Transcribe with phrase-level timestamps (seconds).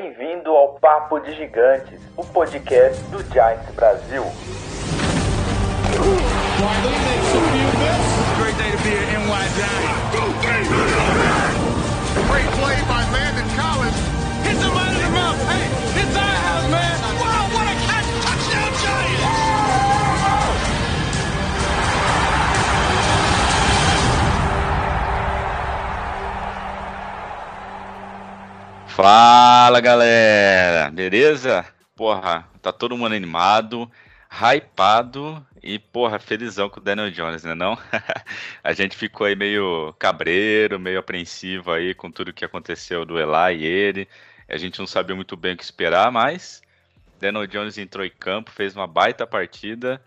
[0.00, 4.22] Bem-vindo ao Papo de Gigantes, o podcast do Giants Brasil.
[12.30, 12.97] Great play by
[29.00, 31.64] Fala galera, beleza?
[31.94, 33.88] Porra, tá todo mundo animado,
[34.28, 37.78] hypado e porra, felizão com o Daniel Jones, né não?
[38.60, 43.60] a gente ficou aí meio cabreiro, meio apreensivo aí com tudo que aconteceu do Eli
[43.60, 44.08] e ele.
[44.48, 46.60] A gente não sabia muito bem o que esperar, mas
[47.20, 50.02] Daniel Jones entrou em campo, fez uma baita partida,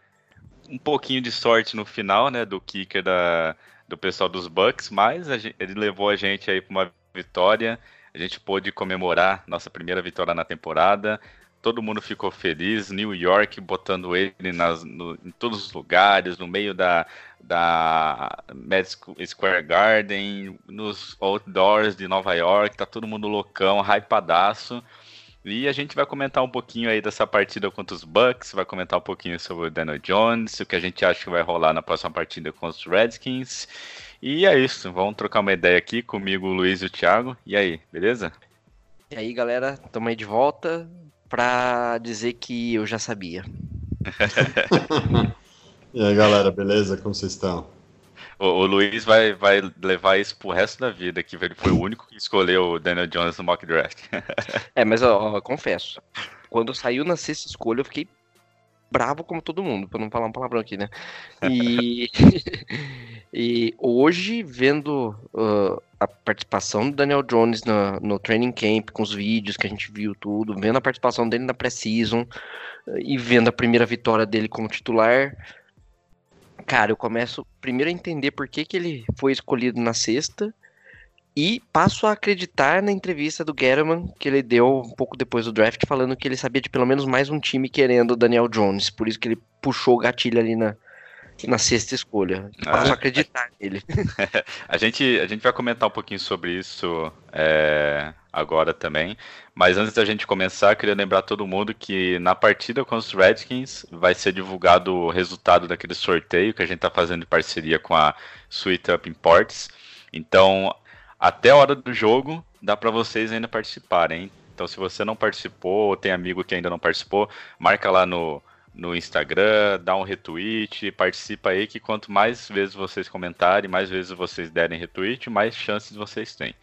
[0.69, 3.55] um pouquinho de sorte no final, né, do kicker da,
[3.87, 7.79] do pessoal dos Bucks, mas ele levou a gente aí para uma vitória.
[8.13, 11.19] A gente pôde comemorar nossa primeira vitória na temporada.
[11.61, 12.89] Todo mundo ficou feliz.
[12.89, 17.05] New York botando ele nas, no, em todos os lugares, no meio da,
[17.39, 22.75] da Madison Square Garden, nos outdoors de Nova York.
[22.75, 24.83] Tá todo mundo loucão, hypadaço.
[25.43, 28.99] E a gente vai comentar um pouquinho aí dessa partida contra os Bucks, vai comentar
[28.99, 31.81] um pouquinho sobre o Daniel Jones, o que a gente acha que vai rolar na
[31.81, 33.67] próxima partida com os Redskins.
[34.21, 37.35] E é isso, vamos trocar uma ideia aqui comigo, o Luiz e o Thiago.
[37.43, 38.31] E aí, beleza?
[39.09, 40.87] E aí, galera, estamos aí de volta
[41.27, 43.43] para dizer que eu já sabia.
[45.91, 46.97] e aí, galera, beleza?
[46.97, 47.80] Como vocês estão?
[48.41, 51.79] O, o, Luiz vai, vai levar isso pro resto da vida, que ele foi o
[51.79, 53.99] único que escolheu o Daniel Jones no mock draft.
[54.75, 56.01] é, mas ó, confesso,
[56.49, 58.07] quando saiu na sexta escolha, eu fiquei
[58.89, 60.89] bravo como todo mundo, para não falar um palavrão aqui, né?
[61.43, 62.09] E,
[63.31, 67.61] e hoje, vendo uh, a participação do Daniel Jones
[68.01, 71.43] no, training camp, com os vídeos que a gente viu tudo, vendo a participação dele
[71.43, 72.25] na pré-season
[72.97, 75.37] e vendo a primeira vitória dele como titular,
[76.61, 80.53] cara, eu começo primeiro a entender por que, que ele foi escolhido na sexta
[81.35, 85.51] e passo a acreditar na entrevista do Gettleman que ele deu um pouco depois do
[85.51, 88.89] draft, falando que ele sabia de pelo menos mais um time querendo o Daniel Jones.
[88.89, 90.75] Por isso que ele puxou o gatilho ali na,
[91.47, 92.49] na sexta escolha.
[92.63, 93.81] Passo a acreditar nele.
[94.67, 99.17] a, gente, a gente vai comentar um pouquinho sobre isso é, agora também.
[99.53, 103.85] Mas antes da gente começar, queria lembrar todo mundo que na partida com os Redskins
[103.91, 107.95] vai ser divulgado o resultado daquele sorteio que a gente está fazendo em parceria com
[107.95, 108.15] a
[108.49, 109.69] Sweet Up Imports.
[110.13, 110.73] Então,
[111.19, 114.31] até a hora do jogo, dá para vocês ainda participarem.
[114.53, 118.41] Então, se você não participou ou tem amigo que ainda não participou, marca lá no,
[118.73, 124.11] no Instagram, dá um retweet, participa aí que quanto mais vezes vocês comentarem, mais vezes
[124.11, 126.55] vocês derem retweet, mais chances vocês têm.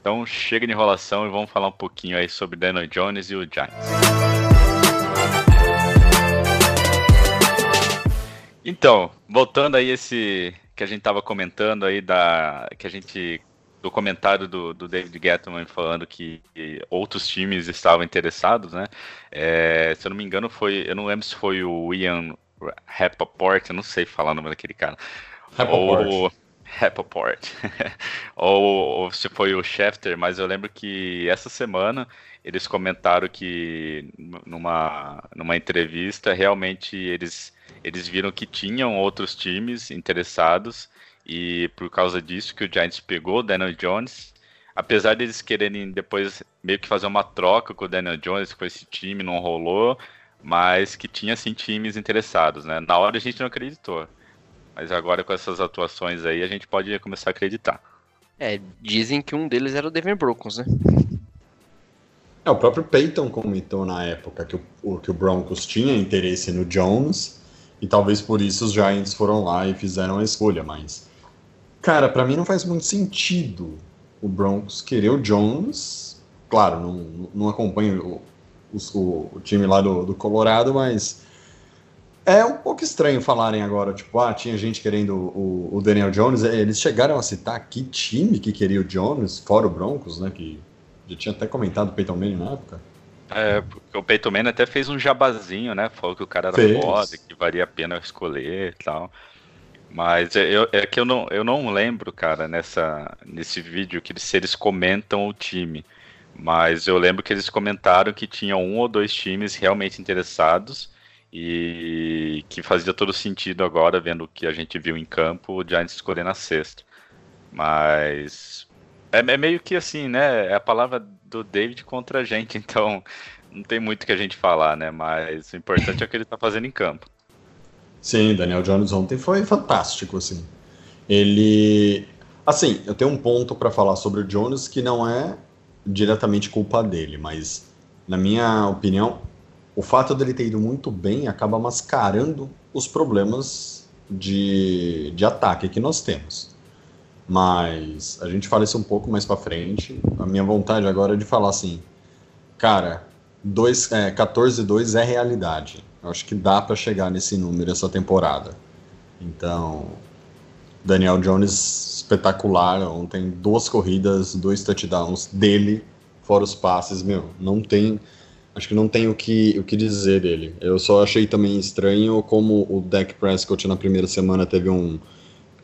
[0.00, 3.40] Então, chega de enrolação e vamos falar um pouquinho aí sobre Daniel Jones e o
[3.42, 3.74] Giants.
[8.64, 13.40] Então, voltando aí esse que a gente estava comentando aí da que a gente
[13.84, 16.40] do comentário do, do David Gettman falando que,
[16.88, 18.86] outros times estavam interessados, né?
[19.30, 20.86] É, se eu não me engano, foi.
[20.88, 22.34] Eu não lembro se foi o Ian
[22.86, 24.96] Rappaport, eu não sei falar o nome daquele cara.
[25.54, 26.06] Rappaport.
[26.06, 26.32] Ou,
[26.64, 27.38] Rappaport.
[28.34, 32.08] ou, ou se foi o Schefter, mas eu lembro que essa semana
[32.42, 34.10] eles comentaram que
[34.46, 37.52] numa, numa entrevista realmente eles,
[37.82, 40.88] eles viram que tinham outros times interessados
[41.26, 44.34] e por causa disso que o Giants pegou o Daniel Jones.
[44.76, 48.84] Apesar deles quererem depois meio que fazer uma troca com o Daniel Jones, com esse
[48.84, 49.98] time não rolou,
[50.42, 52.80] mas que tinha sim times interessados, né?
[52.80, 54.06] Na hora a gente não acreditou.
[54.74, 57.80] Mas agora com essas atuações aí a gente pode começar a acreditar.
[58.38, 60.66] É, dizem que um deles era o Devin Broncos, né?
[62.44, 66.64] É, o próprio Peyton comentou na época que o, que o Broncos tinha interesse no
[66.64, 67.40] Jones
[67.80, 71.08] e talvez por isso os Giants foram lá e fizeram a escolha, mas
[71.84, 73.78] Cara, para mim não faz muito sentido
[74.22, 76.18] o Broncos querer o Jones.
[76.48, 78.22] Claro, não, não acompanho
[78.72, 81.26] o, o, o time lá do, do, Colorado, mas
[82.24, 86.42] é um pouco estranho falarem agora, tipo, ah, tinha gente querendo o, o, Daniel Jones.
[86.42, 90.30] É, eles chegaram a citar que time que queria o Jones, fora o Broncos, né?
[90.34, 90.58] Que
[91.06, 92.80] já tinha até comentado o Peyton Manning na época.
[93.28, 95.90] É, porque o Peyton Manning até fez um jabazinho, né?
[95.90, 96.82] Falou que o cara era fez.
[96.82, 99.12] foda, que valia a pena escolher e tal.
[99.94, 104.24] Mas eu, é que eu não, eu não lembro, cara, nessa, nesse vídeo que eles,
[104.24, 105.86] se eles comentam o time.
[106.34, 110.92] Mas eu lembro que eles comentaram que tinham um ou dois times realmente interessados
[111.32, 115.68] e que fazia todo sentido agora, vendo o que a gente viu em campo, o
[115.68, 116.82] Giants escolher na sexta.
[117.50, 118.68] Mas
[119.12, 120.46] é, é meio que assim, né?
[120.48, 123.02] É a palavra do David contra a gente, então
[123.50, 124.90] não tem muito que a gente falar, né?
[124.90, 127.08] Mas o importante é o que ele tá fazendo em campo.
[128.04, 130.44] Sim, Daniel Jones ontem foi fantástico, assim.
[131.08, 132.06] Ele.
[132.46, 135.38] Assim, eu tenho um ponto para falar sobre o Jones que não é
[135.86, 137.64] diretamente culpa dele, mas,
[138.06, 139.20] na minha opinião,
[139.74, 145.80] o fato dele ter ido muito bem acaba mascarando os problemas de, de ataque que
[145.80, 146.50] nós temos.
[147.26, 149.98] Mas a gente fala isso um pouco mais para frente.
[150.18, 151.80] A minha vontade agora é de falar assim,
[152.58, 153.08] cara,
[153.42, 155.82] dois, é, 14-2 é realidade.
[156.04, 158.50] Eu acho que dá para chegar nesse número essa temporada.
[159.18, 159.86] Então,
[160.84, 162.82] Daniel Jones espetacular.
[162.82, 165.82] Ontem, duas corridas, dois touchdowns dele,
[166.22, 167.02] fora os passes.
[167.02, 167.98] Meu, não tem.
[168.54, 170.54] Acho que não tem o que, o que dizer dele.
[170.60, 175.00] Eu só achei também estranho como o Dak Prescott na primeira semana teve um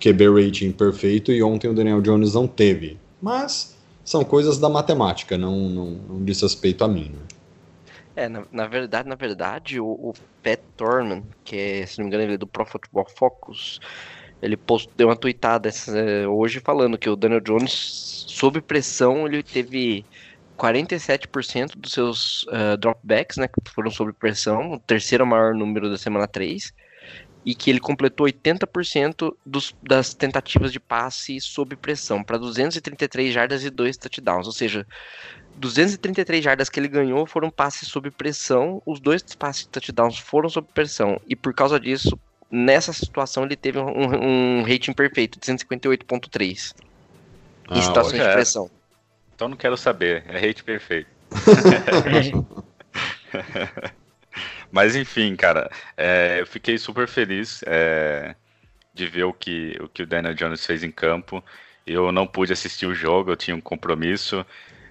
[0.00, 2.98] QB rating perfeito e ontem o Daniel Jones não teve.
[3.20, 7.12] Mas são coisas da matemática, não, não, não diz respeito a mim.
[7.12, 7.39] Né?
[8.20, 10.12] É, na, na, verdade, na verdade, o, o
[10.42, 13.80] Pat Thorman, que é, se não me engano, ele é do Pro Football Focus,
[14.42, 15.90] ele post, deu uma tweetada essa,
[16.28, 17.72] hoje falando que o Daniel Jones,
[18.28, 20.04] sob pressão, ele teve
[20.58, 25.96] 47% dos seus uh, dropbacks, né, que foram sob pressão, o terceiro maior número da
[25.96, 26.74] semana 3,
[27.42, 33.64] e que ele completou 80% dos, das tentativas de passe sob pressão, para 233 jardas
[33.64, 34.86] e 2 touchdowns, ou seja,
[35.56, 40.48] 233 jardas que ele ganhou foram passes sob pressão, os dois passes de touchdowns foram
[40.48, 42.18] sob pressão, e por causa disso,
[42.50, 46.74] nessa situação ele teve um, um rating perfeito, de 158.3.
[47.68, 48.32] Ah, em situações de é.
[48.32, 48.70] pressão.
[49.34, 51.08] Então não quero saber, é rate perfeito.
[54.70, 58.34] Mas enfim, cara, é, eu fiquei super feliz é,
[58.92, 61.42] de ver o que, o que o Daniel Jones fez em campo.
[61.86, 64.44] Eu não pude assistir o jogo, eu tinha um compromisso.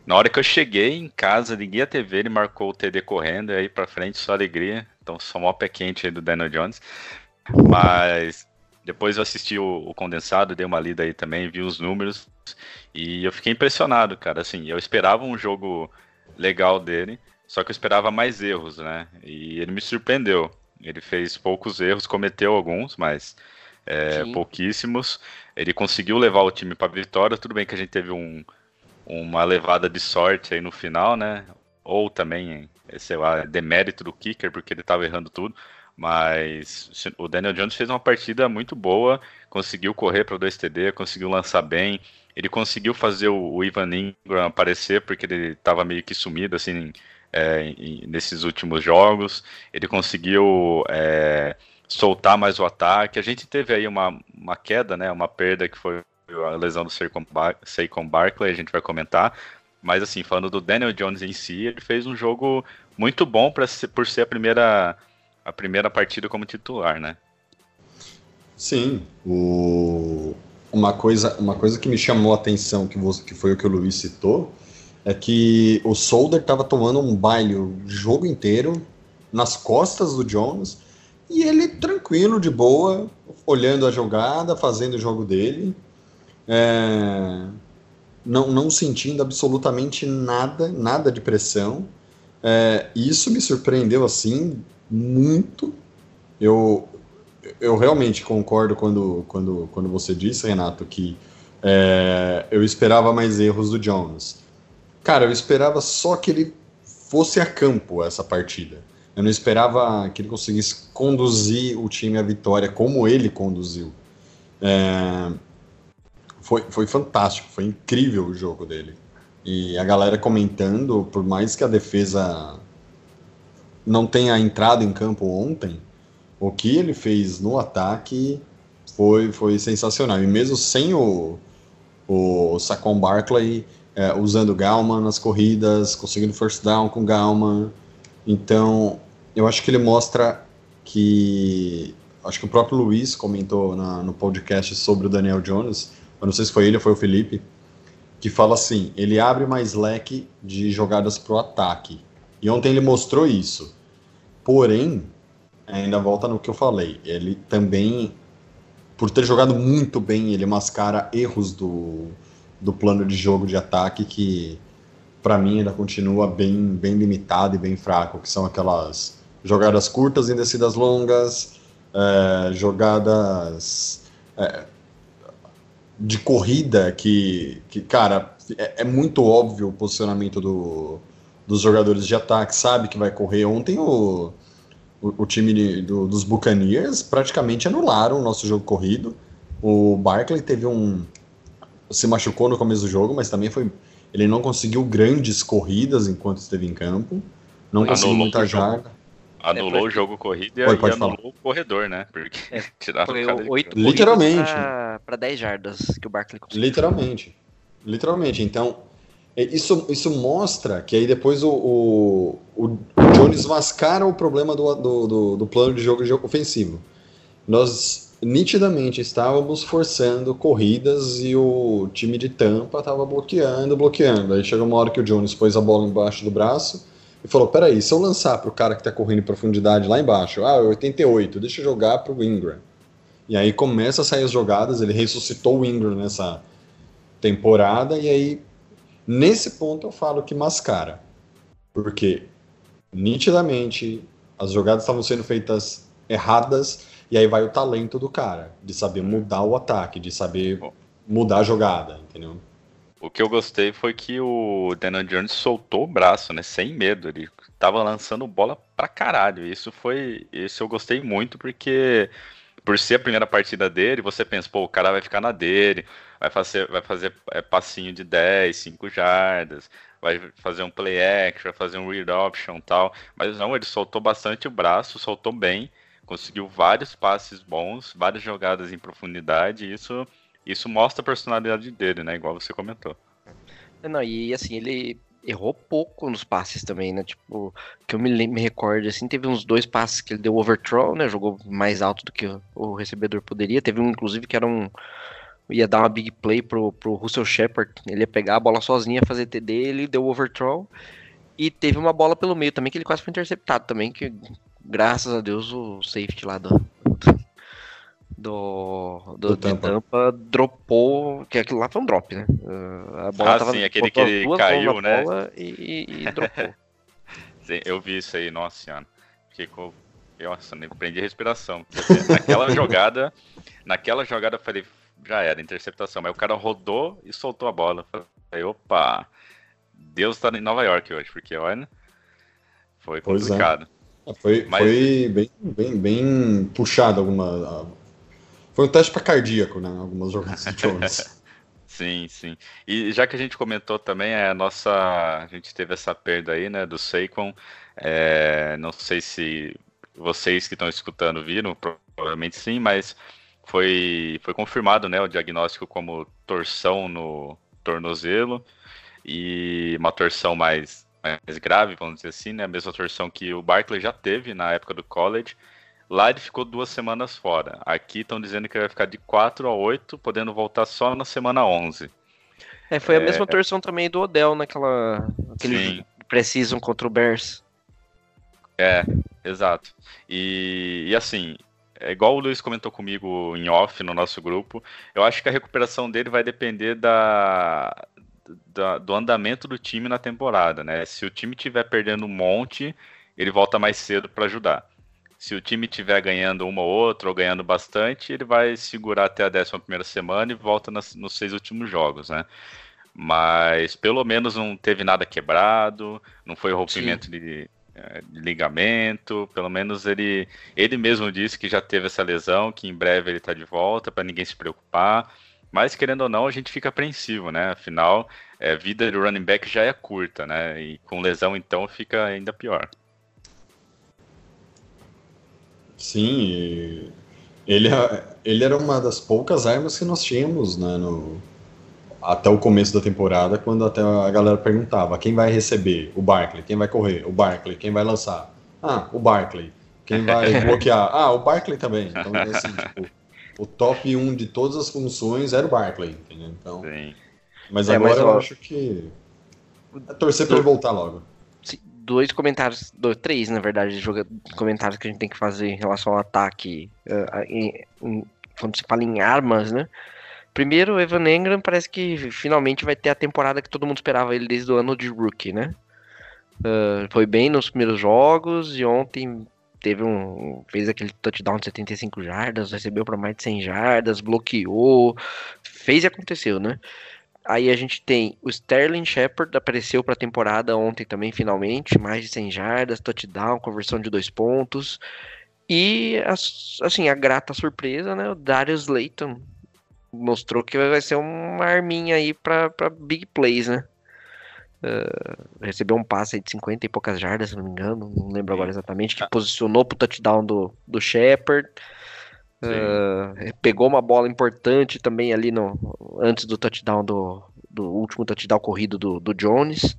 [0.10, 3.52] Na hora que eu cheguei em casa, liguei a TV, ele marcou o TD correndo,
[3.52, 4.88] e aí pra frente só alegria.
[5.04, 6.82] Então só mó pé quente aí do Daniel Jones.
[7.70, 8.48] Mas
[8.84, 12.28] depois eu assisti o, o, condensado, dei uma lida aí também, vi os números
[12.92, 14.42] e eu fiquei impressionado, cara.
[14.42, 15.92] Assim, eu esperava um jogo
[16.36, 19.08] legal dele, só que eu esperava mais erros, né?
[19.24, 20.50] E ele me surpreendeu.
[20.82, 23.36] Ele fez poucos erros, cometeu alguns, mas
[23.86, 25.20] é, pouquíssimos.
[25.56, 27.38] Ele conseguiu levar o time para vitória.
[27.38, 28.44] Tudo bem que a gente teve um,
[29.10, 31.46] uma levada de sorte aí no final, né?
[31.84, 35.56] Ou também, sei lá, demérito do kicker, porque ele estava errando tudo.
[35.98, 39.20] Mas o Daniel Jones fez uma partida muito boa,
[39.50, 42.00] conseguiu correr para o 2TD, conseguiu lançar bem.
[42.36, 46.94] Ele conseguiu fazer o, o Ivan Ingram aparecer, porque ele estava meio que sumido assim
[47.34, 47.74] é,
[48.08, 49.44] nesses últimos jogos.
[49.74, 51.58] Ele conseguiu é,
[51.88, 53.20] soltar mais o ataque.
[53.20, 56.02] A gente teve aí uma, uma queda, né, uma perda que foi
[56.34, 59.34] a lesão do Saquon, Bar Saquon Barkley, a gente vai comentar.
[59.82, 62.64] Mas assim, falando do Daniel Jones em si, ele fez um jogo
[62.98, 64.98] muito bom para por ser a primeira
[65.44, 67.18] a primeira partida como titular, né?
[68.56, 70.36] Sim, o...
[70.72, 73.66] uma, coisa, uma coisa que me chamou a atenção, que, você, que foi o que
[73.66, 74.54] o Luiz citou,
[75.06, 78.86] é que o Solder estava tomando um baile o jogo inteiro
[79.32, 80.80] nas costas do Jones
[81.30, 83.10] e ele tranquilo, de boa,
[83.46, 85.76] olhando a jogada, fazendo o jogo dele,
[86.50, 87.46] é...
[88.26, 91.88] não, não sentindo absolutamente nada, nada de pressão.
[92.44, 92.88] É...
[92.96, 95.74] isso me surpreendeu assim muito.
[96.42, 96.88] Eu,
[97.62, 101.16] eu realmente concordo quando, quando, quando você disse, Renato, que
[101.62, 104.38] é, eu esperava mais erros do Jones.
[105.04, 106.54] Cara, eu esperava só que ele
[106.84, 108.82] fosse a campo essa partida.
[109.16, 113.92] Eu não esperava que ele conseguisse conduzir o time à vitória como ele conduziu.
[114.62, 115.32] É,
[116.50, 118.96] foi, foi fantástico, foi incrível o jogo dele.
[119.46, 122.58] E a galera comentando, por mais que a defesa
[123.86, 125.80] não tenha entrado em campo ontem,
[126.40, 128.42] o que ele fez no ataque
[128.98, 130.24] foi, foi sensacional.
[130.24, 131.38] E mesmo sem o,
[132.08, 133.64] o Saquon Barkley
[133.96, 137.70] é, usando Galman nas corridas, conseguindo first down com Galman.
[138.26, 139.00] Então,
[139.36, 140.44] eu acho que ele mostra
[140.84, 141.94] que.
[142.26, 145.99] Acho que o próprio Luiz comentou na, no podcast sobre o Daniel Jones.
[146.22, 147.42] Eu não sei se foi ele ou foi o Felipe.
[148.20, 152.02] Que fala assim: ele abre mais leque de jogadas para o ataque.
[152.42, 153.74] E ontem ele mostrou isso.
[154.44, 155.04] Porém,
[155.68, 157.00] ainda volta no que eu falei.
[157.06, 158.14] Ele também,
[158.98, 162.08] por ter jogado muito bem, ele mascara erros do,
[162.60, 164.60] do plano de jogo de ataque que,
[165.22, 170.30] para mim, ainda continua bem, bem limitado e bem fraco, que são aquelas jogadas curtas
[170.30, 171.60] em descidas longas,
[171.94, 174.02] é, jogadas
[174.38, 174.66] é,
[176.00, 181.00] de corrida que, que, cara, é, é muito óbvio o posicionamento do,
[181.46, 183.46] dos jogadores de ataque, sabe que vai correr.
[183.46, 184.32] Ontem o,
[185.02, 189.16] o, o time de, do, dos Buccaneers praticamente anularam o nosso jogo corrido.
[189.62, 191.02] O Barkley teve um.
[191.92, 193.70] se machucou no começo do jogo, mas também foi.
[194.14, 197.22] Ele não conseguiu grandes corridas enquanto esteve em campo.
[197.72, 198.92] Não Anulou conseguiu muita jarda.
[199.42, 202.06] Anulou É, foi- o jogo corrida Pode- e anulou o corredor, né?
[202.12, 203.78] Porque É, tiraram Foi o oito.
[203.80, 204.52] Literalmente.
[204.52, 206.66] Pra, pra 10 jardas que o Barkley conseguiu.
[206.66, 207.36] Literalmente.
[207.86, 208.44] Literalmente.
[208.44, 208.78] Então,
[209.38, 212.78] é, isso, isso mostra que aí depois o, o, o
[213.16, 216.80] Jones mascara o problema do, do, do, do plano de jogo de- ofensivo.
[217.48, 224.34] Nós nitidamente estávamos forçando corridas e o time de Tampa estava bloqueando, bloqueando.
[224.34, 226.86] Aí chegou uma hora que o Jones pôs a bola embaixo do braço
[227.24, 230.00] e falou: Peraí, se eu lançar para o cara que está correndo em profundidade lá
[230.00, 232.58] embaixo, ah, 88, deixa eu jogar para o Ingram.
[233.28, 236.42] E aí começa a sair as jogadas, ele ressuscitou o Ingram nessa
[237.22, 238.42] temporada, e aí,
[239.06, 241.00] nesse ponto eu falo que mascara.
[241.74, 242.24] Porque,
[242.92, 244.04] nitidamente,
[244.38, 249.04] as jogadas estavam sendo feitas erradas, e aí vai o talento do cara, de saber
[249.04, 250.60] mudar o ataque, de saber
[251.08, 252.38] mudar a jogada, entendeu?
[253.00, 256.44] O que eu gostei foi que o Daniel Jones soltou o braço, né?
[256.44, 257.08] Sem medo.
[257.08, 259.46] Ele tava lançando bola pra caralho.
[259.46, 260.28] Isso foi.
[260.34, 262.10] Isso eu gostei muito, porque
[262.66, 265.86] por ser a primeira partida dele, você pensa, pô, o cara vai ficar na dele,
[266.20, 269.70] vai fazer, vai fazer é, passinho de 10, 5 jardas,
[270.02, 272.94] vai fazer um play action, vai fazer um read option tal.
[273.16, 275.72] Mas não, ele soltou bastante o braço, soltou bem,
[276.06, 280.08] conseguiu vários passes bons, várias jogadas em profundidade, e isso.
[280.50, 282.16] Isso mostra a personalidade dele, né?
[282.16, 282.98] Igual você comentou.
[283.84, 287.04] Não, e assim, ele errou pouco nos passes também, né?
[287.04, 287.54] Tipo,
[287.86, 291.08] que eu me, me recordo, assim, teve uns dois passes que ele deu overthrow, né?
[291.08, 293.62] Jogou mais alto do que o, o recebedor poderia.
[293.62, 294.68] Teve um, inclusive, que era um.
[295.52, 297.72] Ia dar uma big play pro, pro Russell Shepard.
[297.88, 300.68] Ele ia pegar a bola sozinho, ia fazer TD, ele deu overthrow.
[301.38, 304.12] E teve uma bola pelo meio também, que ele quase foi interceptado também, que
[304.66, 306.50] graças a Deus o safety lá do.
[308.22, 309.68] Do, do, Do de Tampa.
[309.68, 312.26] Tampa dropou, que aquilo lá foi um drop, né?
[312.42, 315.04] Uh, a bola Ah, tava, sim, aquele que ele caiu, né?
[315.04, 316.54] bola E, e, e dropou.
[317.44, 318.86] Sim, Eu vi isso aí, nossa senhora.
[319.30, 319.74] Fiquei com.
[320.20, 321.66] Nossa, nem prendi a respiração.
[321.74, 323.14] Porque Naquela jogada,
[323.66, 324.66] naquela jogada eu falei,
[325.08, 326.02] já era, interceptação.
[326.02, 327.86] Mas o cara rodou e soltou a bola.
[327.94, 329.08] Eu Falei, opa,
[329.74, 331.68] Deus tá em Nova York hoje, porque olha,
[332.80, 333.26] foi Pois é.
[333.26, 333.68] complicado.
[334.22, 337.68] Foi, Mas- foi bem, bem, bem puxado alguma.
[338.60, 339.70] Foi um teste para cardíaco, né?
[339.70, 341.24] Algumas jogadas do Jones.
[341.66, 342.36] Sim, sim.
[342.68, 344.70] E já que a gente comentou também, é, a nossa,
[345.24, 347.34] a gente teve essa perda aí, né, do Saquon.
[347.78, 349.56] É, não sei se
[349.96, 352.98] vocês que estão escutando viram, provavelmente sim, mas
[353.46, 358.44] foi, foi confirmado, né, o diagnóstico como torção no tornozelo
[359.06, 363.42] e uma torção mais, mais grave, vamos dizer assim, né, a mesma torção que o
[363.42, 365.38] Barkley já teve na época do college.
[365.90, 367.60] Lá ele ficou duas semanas fora.
[367.66, 371.06] Aqui estão dizendo que ele vai ficar de 4 a 8, podendo voltar só na
[371.06, 371.92] semana 11.
[372.70, 373.00] É, foi a É.
[373.00, 375.14] mesma torção também do Odell naquela.
[375.32, 375.84] Aquele Sim.
[376.08, 377.44] Precision contra o Bears.
[378.60, 378.86] É,
[379.24, 379.74] exato.
[380.08, 381.36] E, e assim,
[381.80, 385.32] é igual o Luiz comentou comigo em off no nosso grupo, eu acho que a
[385.32, 387.74] recuperação dele vai depender da,
[388.48, 390.86] da- do andamento do time na temporada, né?
[390.86, 392.76] Se o time estiver perdendo um monte,
[393.18, 394.69] ele volta mais cedo para ajudar.
[395.20, 399.24] Se o time estiver ganhando uma ou outra ou ganhando bastante, ele vai segurar até
[399.24, 402.26] a 11 primeira semana e volta nas- nos seis últimos jogos, né?
[402.94, 409.50] Mas pelo menos não teve nada quebrado, não foi rompimento de, eh, de ligamento, pelo
[409.50, 413.34] menos ele, ele mesmo disse que já teve essa lesão, que em breve ele está
[413.34, 415.14] de volta, para ninguém se preocupar.
[415.52, 417.52] Mas querendo ou não, a gente fica apreensivo, né?
[417.52, 418.10] Afinal,
[418.42, 420.62] a vida do running back já é curta, né?
[420.62, 422.70] E com lesão então fica ainda pior.
[425.80, 426.92] Sim,
[427.48, 427.70] ele,
[428.26, 431.18] ele era uma das poucas armas que nós tínhamos né, no,
[432.02, 435.92] até o começo da temporada, quando até a galera perguntava quem vai receber?
[435.96, 436.44] O Barkley.
[436.44, 437.06] Quem vai correr?
[437.08, 437.58] O Barkley.
[437.58, 438.34] Quem vai lançar?
[438.62, 439.52] Ah, o Barkley.
[439.86, 440.90] Quem vai bloquear?
[440.94, 441.90] Ah, o Barkley também.
[441.90, 442.90] Então, assim, tipo,
[443.38, 446.30] o top 1 de todas as funções era o Barkley, entendeu?
[446.40, 446.96] Então, Sim.
[447.50, 448.92] mas É, agora mas, eu ó, acho que
[449.90, 451.02] é torcer para ele voltar logo.
[451.90, 454.06] Dois comentários, dois, três, na verdade, joga,
[454.36, 456.70] comentários que a gente tem que fazer em relação ao ataque,
[457.12, 458.04] a- em- em-
[458.40, 459.68] quando se fala em armas, né?
[460.32, 464.16] Primeiro, o Evan Engram parece que finalmente vai ter a temporada que todo mundo esperava
[464.16, 465.56] ele desde o ano de rookie, né?
[466.46, 469.26] Ah, foi bem nos primeiros jogos e ontem
[469.60, 474.96] teve um fez aquele touchdown de 75 jardas, recebeu para mais de 100 jardas, bloqueou,
[475.44, 476.60] fez e aconteceu, né?
[477.30, 482.02] Aí a gente tem o Sterling Shepard, apareceu para a temporada ontem também, finalmente, mais
[482.02, 484.80] de 100 jardas, touchdown, conversão de dois pontos.
[485.48, 486.02] E,
[486.60, 488.10] assim, a grata surpresa, né?
[488.10, 489.22] O Darius Layton
[489.94, 493.64] mostrou que vai ser uma arminha aí para big plays, né?
[494.64, 498.34] Uh, recebeu um passe de 50 e poucas jardas, se não me engano, não lembro
[498.34, 501.48] agora exatamente, que posicionou pro touchdown do, do Shepard.
[502.42, 505.58] Uh, pegou uma bola importante também ali no,
[506.02, 509.78] antes do touchdown do, do último touchdown corrido do, do Jones.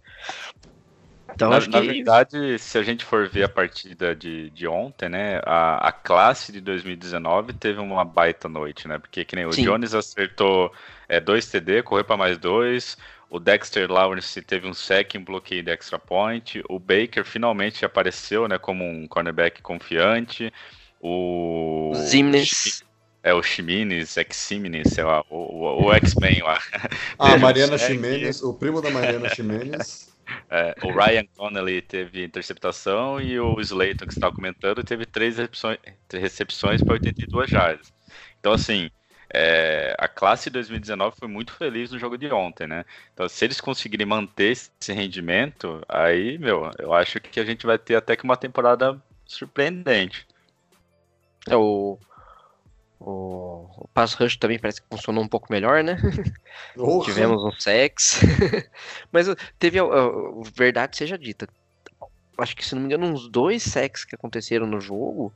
[1.35, 1.87] Então, na, na que...
[1.87, 6.53] verdade, se a gente for ver a partida de, de ontem, né, a, a classe
[6.53, 8.99] de 2019 teve uma baita noite, né?
[8.99, 9.65] Porque que nem o Sim.
[9.65, 10.71] Jones acertou
[11.09, 12.99] é, dois TD, correu para mais dois.
[13.31, 16.63] O Dexter Lawrence teve um sec, um bloqueio de extra point.
[16.69, 20.53] O Baker finalmente apareceu, né, como um cornerback confiante.
[21.01, 22.85] O Zimnes.
[23.23, 26.59] É o Ximenes, X-Ximenes, sei lá, o, o X-Men lá.
[27.19, 30.09] Ah, Mariana Ximenes, o primo da Mariana Ximenes.
[30.49, 35.39] É, o Ryan Connelly teve interceptação e o Slayton, que você estava comentando, teve três
[35.39, 35.79] recepções,
[36.13, 37.93] recepções para 82 jardas.
[38.39, 38.91] Então, assim,
[39.33, 42.85] é, a classe 2019 foi muito feliz no jogo de ontem, né?
[43.13, 47.79] Então, se eles conseguirem manter esse rendimento, aí, meu, eu acho que a gente vai
[47.79, 50.27] ter até que uma temporada surpreendente.
[51.49, 51.99] É, o,
[52.99, 55.97] o, o pass rush também parece que funcionou um pouco melhor, né?
[57.05, 58.21] Tivemos um sex.
[59.11, 61.49] Mas uh, teve, uh, verdade seja dita,
[62.39, 65.33] acho que se não me engano, uns dois sex que aconteceram no jogo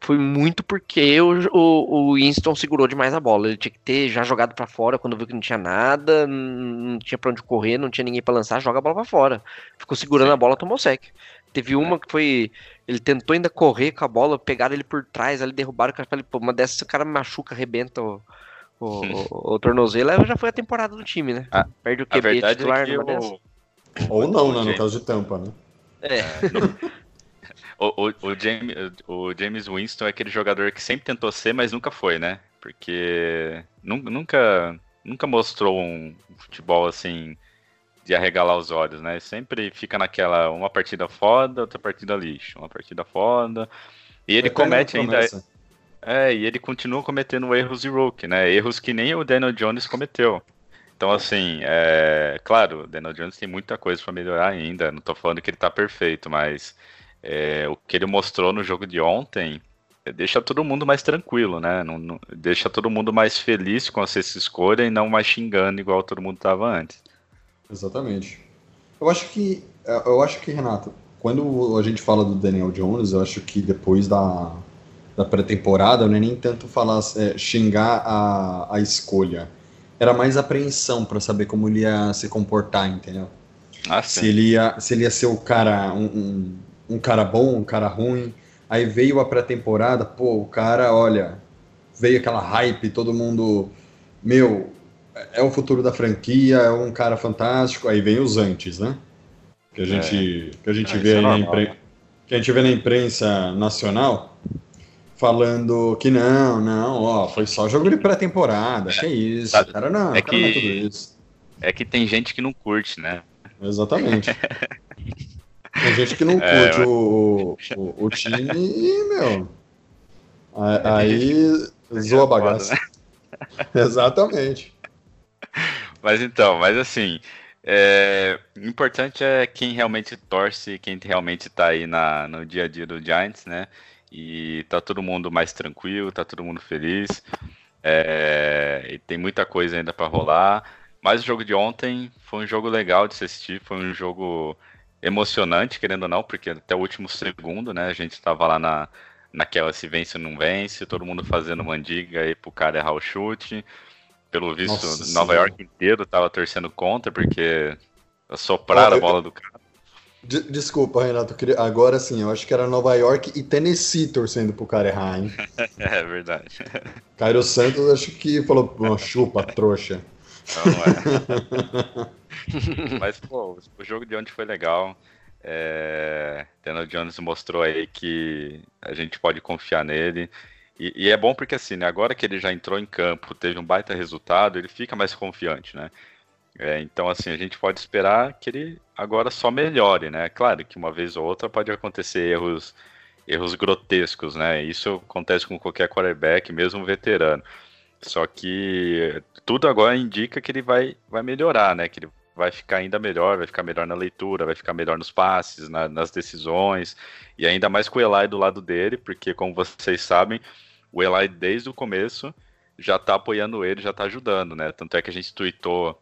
[0.00, 3.48] foi muito porque o, o, o, Winston segurou demais a bola.
[3.48, 6.98] Ele tinha que ter já jogado para fora quando viu que não tinha nada, não
[6.98, 9.42] tinha para onde correr, não tinha ninguém para lançar, joga a bola para fora.
[9.78, 10.34] Ficou segurando Sim.
[10.34, 11.04] a bola, tomou sec.
[11.54, 12.50] Teve uma que foi.
[12.86, 16.08] Ele tentou ainda correr com a bola, pegaram ele por trás, ali derrubaram o cara.
[16.10, 18.20] Falei, pô, uma dessas o cara machuca, arrebenta o,
[18.80, 21.46] o, o, o tornozelo, aí já foi a temporada do time, né?
[21.52, 23.38] A, Perde o QB é titular é numa dessas.
[24.10, 24.72] Ou não, né?
[24.72, 25.52] No caso de tampa, né?
[26.02, 26.18] É.
[26.18, 26.24] é
[27.78, 28.74] o, o, o, James,
[29.06, 32.40] o James Winston é aquele jogador que sempre tentou ser, mas nunca foi, né?
[32.60, 37.36] Porque nunca, nunca mostrou um futebol assim
[38.04, 39.18] de arregalar os olhos, né?
[39.20, 43.68] Sempre fica naquela uma partida foda, outra partida lixo, uma partida foda.
[44.28, 45.20] E ele comete ainda.
[46.02, 48.50] É, e ele continua cometendo erros de rookie, né?
[48.50, 50.42] Erros que nem o Daniel Jones cometeu.
[50.96, 52.38] Então, assim, é...
[52.44, 54.92] claro, o Daniel Jones tem muita coisa para melhorar ainda.
[54.92, 56.76] Não tô falando que ele tá perfeito, mas
[57.22, 59.60] é, o que ele mostrou no jogo de ontem
[60.04, 61.82] é, deixa todo mundo mais tranquilo, né?
[61.82, 66.02] Não, não, deixa todo mundo mais feliz com essa escolha e não mais xingando igual
[66.02, 67.02] todo mundo estava antes.
[67.70, 68.40] Exatamente.
[69.00, 73.12] Eu acho que, é, eu acho que Renato, quando a gente fala do Daniel Jones,
[73.12, 74.52] eu acho que depois da,
[75.16, 79.48] da pré-temporada, não é nem tanto falar é, xingar a, a escolha,
[79.98, 83.28] era mais apreensão para saber como ele ia se comportar, entendeu?
[83.88, 86.54] Ah, se ele ia, se ele ia ser o cara um, um
[86.88, 88.32] um cara bom, um cara ruim.
[88.68, 91.38] Aí veio a pré-temporada, pô, o cara, olha,
[91.98, 93.68] veio aquela hype, todo mundo,
[94.22, 94.70] meu,
[95.32, 97.88] é o futuro da franquia, é um cara fantástico.
[97.88, 98.96] Aí vem os antes, né?
[99.72, 100.62] Que a gente, é.
[100.62, 101.76] que a gente é, vê é na imprensa,
[102.26, 104.38] que a gente vê na imprensa nacional
[105.16, 109.88] falando que não, não, ó, foi só jogo de pré-temporada, que é isso, Sabe, cara
[109.88, 111.18] não, é que, não é tudo isso.
[111.60, 113.22] É que tem gente que não curte, né?
[113.62, 114.30] Exatamente.
[115.82, 119.48] Tem gente que não é, curte o, o, o, time e, meu.
[120.84, 121.52] Aí
[121.92, 122.74] é zoa a bagaça.
[122.74, 122.80] Né?
[123.82, 124.73] Exatamente.
[126.04, 127.18] Mas então, mas assim,
[127.62, 132.86] é, importante é quem realmente torce, quem realmente tá aí na, no dia a dia
[132.86, 133.68] do Giants, né?
[134.12, 137.22] E tá todo mundo mais tranquilo, tá todo mundo feliz.
[137.82, 140.64] É, e tem muita coisa ainda para rolar.
[141.02, 144.58] Mas o jogo de ontem foi um jogo legal de se assistir, foi um jogo
[145.02, 148.88] emocionante, querendo ou não, porque até o último segundo, né, a gente estava lá na,
[149.32, 153.00] naquela se vence ou não vence, todo mundo fazendo mandiga aí pro cara errar o
[153.00, 153.64] chute.
[154.34, 155.38] Pelo visto, Nossa, Nova sim.
[155.38, 157.78] York inteiro tava torcendo contra, porque
[158.34, 159.60] sopraram oh, a bola do cara.
[160.24, 164.88] Desculpa, Renato, agora sim, eu acho que era Nova York e Tennessee torcendo pro cara
[164.88, 165.32] errar, hein?
[165.78, 166.48] é verdade.
[167.16, 170.04] Cairo Santos acho que falou, chupa, trouxa.
[170.56, 170.82] Não, não
[172.02, 172.98] é.
[172.98, 174.98] Mas, pô, o jogo de ontem foi legal.
[175.44, 180.28] É, Daniel Jones mostrou aí que a gente pode confiar nele.
[180.78, 183.58] E, e, é bom porque, assim, né, agora que ele já entrou em campo, teve
[183.58, 185.90] um baita resultado, ele fica mais confiante, né?
[186.58, 190.28] É, então, assim, a gente pode esperar que ele agora só melhore, né?
[190.28, 192.74] Claro que uma vez ou outra pode acontecer erros,
[193.26, 194.62] erros grotescos, né?
[194.62, 197.42] Isso acontece com qualquer quarterback, mesmo veterano.
[198.02, 201.88] Só que tudo agora indica que ele vai, vai melhorar, né?
[201.88, 205.10] Que ele vai ficar ainda melhor, vai ficar melhor na leitura, vai ficar melhor nos
[205.10, 206.96] passes, na, nas decisões,
[207.38, 210.40] e ainda mais com o Eli do lado dele, porque como vocês sabem,
[210.92, 212.34] o Eli desde o começo
[212.78, 214.72] já tá apoiando ele, já tá ajudando, né?
[214.72, 216.00] Tanto é que a gente tweetou,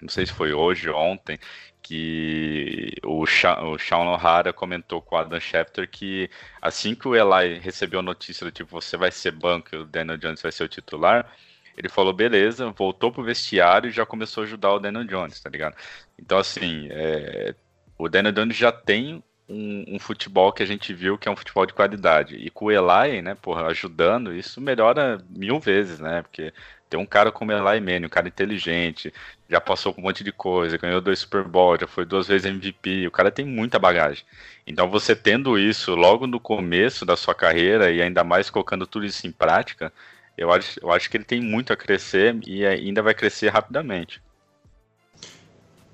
[0.00, 1.38] não sei se foi hoje ou ontem,
[1.82, 6.28] que o, Sha o Sean O'Hara comentou com o Adam Schefter que
[6.60, 9.86] assim que o Eli recebeu a notícia do tipo, você vai ser banco e o
[9.86, 11.30] Daniel Jones vai ser o titular,
[11.78, 15.48] ele falou, beleza, voltou pro vestiário e já começou a ajudar o Daniel Jones, tá
[15.48, 15.76] ligado?
[16.18, 17.54] Então, assim, é,
[17.96, 21.36] o Daniel Jones já tem um, um, futebol que a gente viu que é um
[21.36, 22.34] futebol de qualidade.
[22.34, 26.22] E com o Eli, né, porra, ajudando, isso melhora mil vezes, né?
[26.22, 26.52] Porque
[26.90, 29.12] tem um cara como Eli Manning, um cara inteligente,
[29.48, 32.46] já passou por um monte de coisa, ganhou dois Super Bowl, já foi duas vezes
[32.46, 34.24] MVP, o cara tem muita bagagem.
[34.66, 39.06] Então você tendo isso logo no começo da sua carreira e ainda mais colocando tudo
[39.06, 39.92] isso em prática,
[40.38, 44.22] eu acho, eu acho que ele tem muito a crescer e ainda vai crescer rapidamente.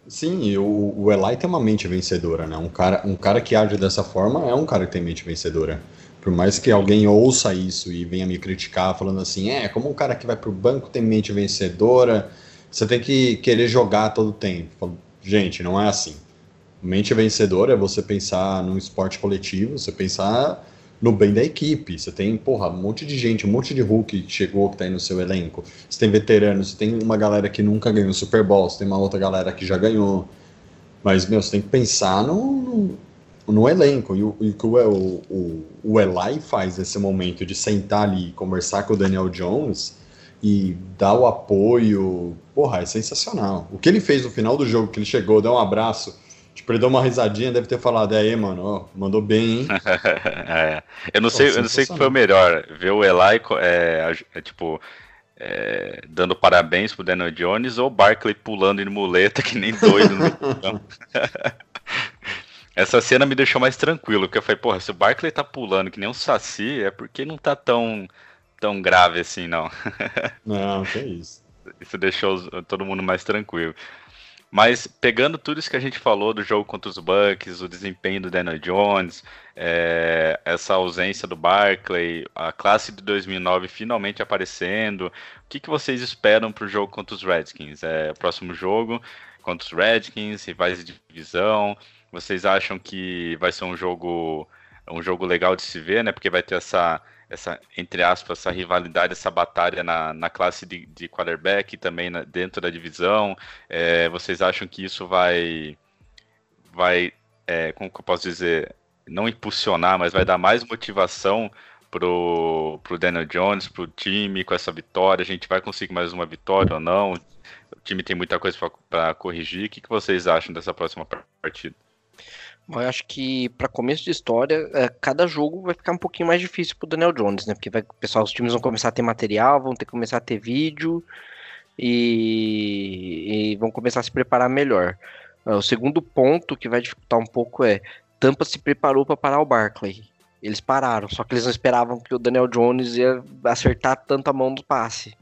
[0.06, 2.56] Sim, o, o Eli tem uma mente vencedora, né?
[2.58, 5.80] Um cara, um cara que age dessa forma é um cara que tem mente vencedora.
[6.20, 9.94] Por mais que alguém ouça isso e venha me criticar falando assim, é, como um
[9.94, 12.30] cara que vai pro banco tem mente vencedora,
[12.70, 14.96] você tem que querer jogar todo o tempo.
[15.22, 16.16] Gente, não é assim.
[16.82, 20.62] Mente vencedora é você pensar num esporte coletivo, você pensar
[21.00, 21.98] no bem da equipe.
[21.98, 24.84] Você tem, porra, um monte de gente, um monte de Hulk que chegou que tá
[24.84, 25.64] aí no seu elenco.
[25.88, 28.98] Você tem veteranos, você tem uma galera que nunca ganhou Super Bowl, você tem uma
[28.98, 30.28] outra galera que já ganhou.
[31.02, 32.96] Mas, meu, você tem que pensar no,
[33.46, 34.16] no, no elenco.
[34.16, 38.84] E o que o, o, o Eli faz nesse momento de sentar ali e conversar
[38.84, 39.96] com o Daniel Jones
[40.42, 43.68] e dar o apoio, porra, é sensacional.
[43.72, 46.14] O que ele fez no final do jogo, que ele chegou, deu um abraço
[46.64, 49.68] Tipo, ele deu uma risadinha, deve ter falado, aí, mano, ó, mandou bem, hein?
[50.48, 50.82] é.
[51.12, 53.38] Eu não Pô, sei, eu não sei o que foi o melhor, ver o Eli,
[53.60, 54.80] é, é, tipo,
[55.36, 60.16] é, dando parabéns pro Daniel Jones ou o Barkley pulando em muleta que nem doido
[60.16, 60.24] no
[62.74, 65.90] Essa cena me deixou mais tranquilo, porque eu falei, porra, se o Barkley tá pulando
[65.90, 68.08] que nem um saci, é porque não tá tão,
[68.58, 69.70] tão grave assim, não.
[70.46, 71.44] não, que isso.
[71.78, 73.74] Isso deixou todo mundo mais tranquilo.
[74.54, 78.20] Mas pegando tudo isso que a gente falou do jogo contra os Bucks, o desempenho
[78.20, 79.24] do Daniel Jones,
[79.56, 85.12] é, essa ausência do Barkley, a classe de 2009 finalmente aparecendo, o
[85.48, 87.82] que, que vocês esperam para o jogo contra os Redskins?
[87.82, 89.02] É, próximo jogo
[89.42, 91.76] contra os Redskins, rivais de divisão,
[92.12, 94.48] vocês acham que vai ser um jogo
[94.88, 96.12] um jogo legal de se ver, né?
[96.12, 100.86] Porque vai ter essa essa, entre aspas, essa rivalidade, essa batalha na, na classe de,
[100.86, 103.36] de quarterback também na, dentro da divisão.
[103.68, 105.76] É, vocês acham que isso vai,
[106.72, 107.12] vai
[107.46, 108.74] é, como que eu posso dizer,
[109.06, 111.50] não impulsionar, mas vai dar mais motivação
[111.90, 115.22] pro, pro Daniel Jones, pro time com essa vitória?
[115.22, 117.12] A gente vai conseguir mais uma vitória ou não?
[117.12, 118.56] O time tem muita coisa
[118.88, 119.66] para corrigir.
[119.66, 121.06] O que, que vocês acham dessa próxima
[121.40, 121.74] partida?
[122.68, 126.40] Eu acho que para começo de história, é, cada jogo vai ficar um pouquinho mais
[126.40, 127.54] difícil pro Daniel Jones, né?
[127.54, 130.20] Porque vai, pessoal, os times vão começar a ter material, vão ter que começar a
[130.20, 131.04] ter vídeo
[131.78, 134.96] e, e vão começar a se preparar melhor.
[135.44, 137.80] É, o segundo ponto que vai dificultar um pouco é
[138.18, 140.02] Tampa se preparou para parar o Barkley.
[140.42, 144.32] Eles pararam, só que eles não esperavam que o Daniel Jones ia acertar tanto a
[144.32, 145.16] mão do passe.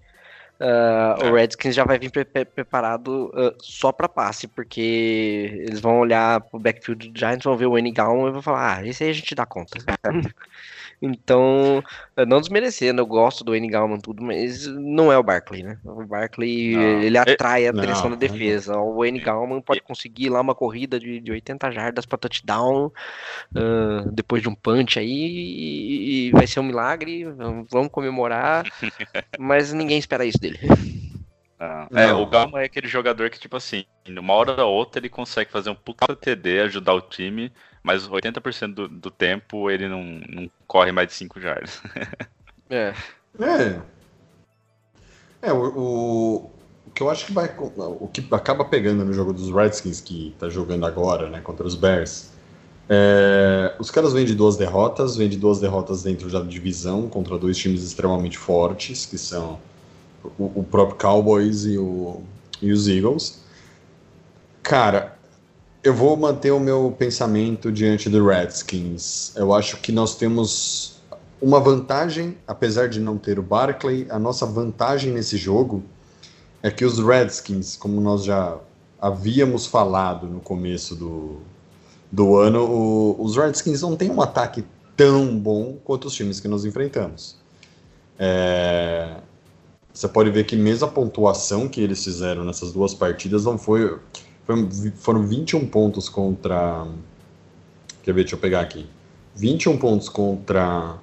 [0.61, 1.31] Uh, é.
[1.31, 6.41] O Redskins já vai vir pre preparado uh, só para passe, porque eles vão olhar
[6.41, 9.11] pro backfield do Giants, vão ver o N Gallman e vão falar: ah, esse aí
[9.11, 9.79] a gente dá conta.
[11.05, 11.83] Então,
[12.29, 15.77] não desmerecendo, eu gosto do N Gallman tudo, mas não é o Barkley, né?
[15.85, 17.03] O Barkley, não.
[17.03, 18.79] ele atrai a direção da defesa.
[18.79, 24.11] O N Gallman pode conseguir lá uma corrida de, de 80 jardas para touchdown, uh,
[24.13, 27.25] depois de um punch aí, e vai ser um milagre,
[27.69, 28.65] vamos comemorar,
[29.37, 30.61] mas ninguém espera isso dele.
[31.59, 35.09] Ah, é, o Gallman é aquele jogador que, tipo assim, numa hora ou outra ele
[35.09, 40.03] consegue fazer um puta TD, ajudar o time, mas 80% do, do tempo ele não,
[40.29, 41.81] não corre mais de 5 jardas.
[42.71, 42.95] é.
[43.41, 43.81] É.
[45.43, 46.35] É, o, o,
[46.87, 47.53] o, que eu acho que vai.
[47.77, 51.75] O que acaba pegando no jogo dos Redskins, que tá jogando agora, né, contra os
[51.75, 52.31] Bears.
[52.89, 57.39] É, os caras vêm de duas derrotas, vêm de duas derrotas dentro da divisão contra
[57.39, 59.59] dois times extremamente fortes, que são
[60.39, 62.23] o, o próprio Cowboys e, o,
[62.61, 63.43] e os Eagles.
[64.63, 65.19] Cara,
[65.83, 69.33] eu vou manter o meu pensamento diante do Redskins.
[69.35, 71.01] Eu acho que nós temos
[71.41, 75.83] uma vantagem, apesar de não ter o Barkley, a nossa vantagem nesse jogo
[76.63, 78.57] é que os Redskins, como nós já
[79.01, 81.39] havíamos falado no começo do,
[82.13, 84.65] do ano, o, os Redskins não têm um ataque
[84.97, 87.37] tão bom quanto os times que nós enfrentamos.
[88.17, 89.17] É,
[89.93, 93.99] você pode ver que mesmo a pontuação que eles fizeram nessas duas partidas não foi,
[94.45, 96.87] foi foram 21 pontos contra
[98.03, 98.87] quer ver, deixa eu pegar aqui.
[99.35, 100.99] 21 pontos contra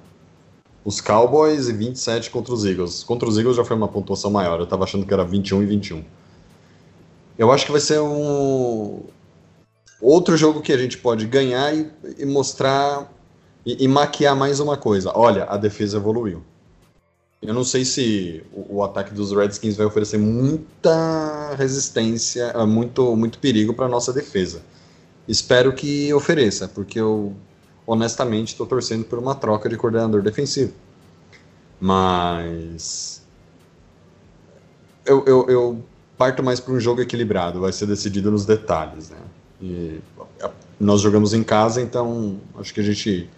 [0.84, 3.02] os Cowboys e 27 contra os Eagles.
[3.02, 5.66] Contra os Eagles já foi uma pontuação maior, eu tava achando que era 21 e
[5.66, 6.04] 21.
[7.38, 9.02] Eu acho que vai ser um
[10.00, 13.10] outro jogo que a gente pode ganhar e, e mostrar
[13.64, 15.12] e, e, maquiar mais uma coisa.
[15.14, 16.42] Olha, a defesa evoluiu.
[17.42, 23.38] Eu não sei se o, o ataque dos Redskins vai oferecer muita resistência, muito, muito
[23.38, 24.62] perigo para nossa defesa.
[25.26, 27.34] Espero que ofereça, porque eu
[27.86, 30.72] honestamente estou torcendo por uma troca de coordenador defensivo.
[31.80, 33.22] Mas
[35.06, 35.84] eu, eu, eu
[36.18, 39.18] parto mais para um jogo equilibrado, vai ser decidido nos detalhes, né?
[39.62, 40.00] E
[40.78, 43.28] nós jogamos em casa, então acho que a gente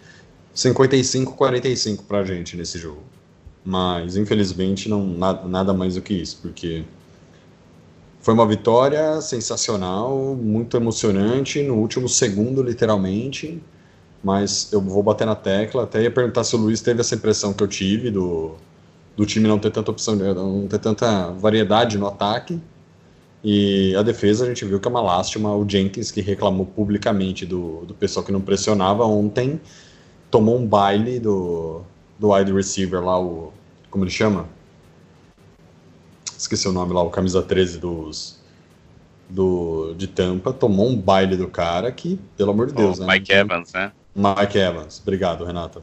[0.53, 3.01] 55-45 para a gente nesse jogo.
[3.65, 6.83] Mas infelizmente não nada, nada mais do que isso, porque
[8.23, 13.61] foi uma vitória sensacional, muito emocionante no último segundo, literalmente.
[14.23, 15.83] Mas eu vou bater na tecla.
[15.83, 18.55] Até ia perguntar se o Luiz teve essa impressão que eu tive do,
[19.17, 22.61] do time não ter tanta opção, não ter tanta variedade no ataque.
[23.43, 25.53] E a defesa a gente viu que é uma lástima.
[25.53, 29.59] O Jenkins, que reclamou publicamente do, do pessoal que não pressionava ontem,
[30.31, 31.81] tomou um baile do,
[32.17, 33.51] do wide receiver lá, o.
[33.89, 34.47] Como ele chama?
[36.37, 38.41] Esqueci o nome lá, o camisa 13 dos.
[39.29, 43.13] Do, de Tampa, tomou um baile do cara que, pelo amor de Deus, o né?
[43.13, 43.91] Mike Evans, né?
[44.15, 45.81] Mike Evans, obrigado, Renato.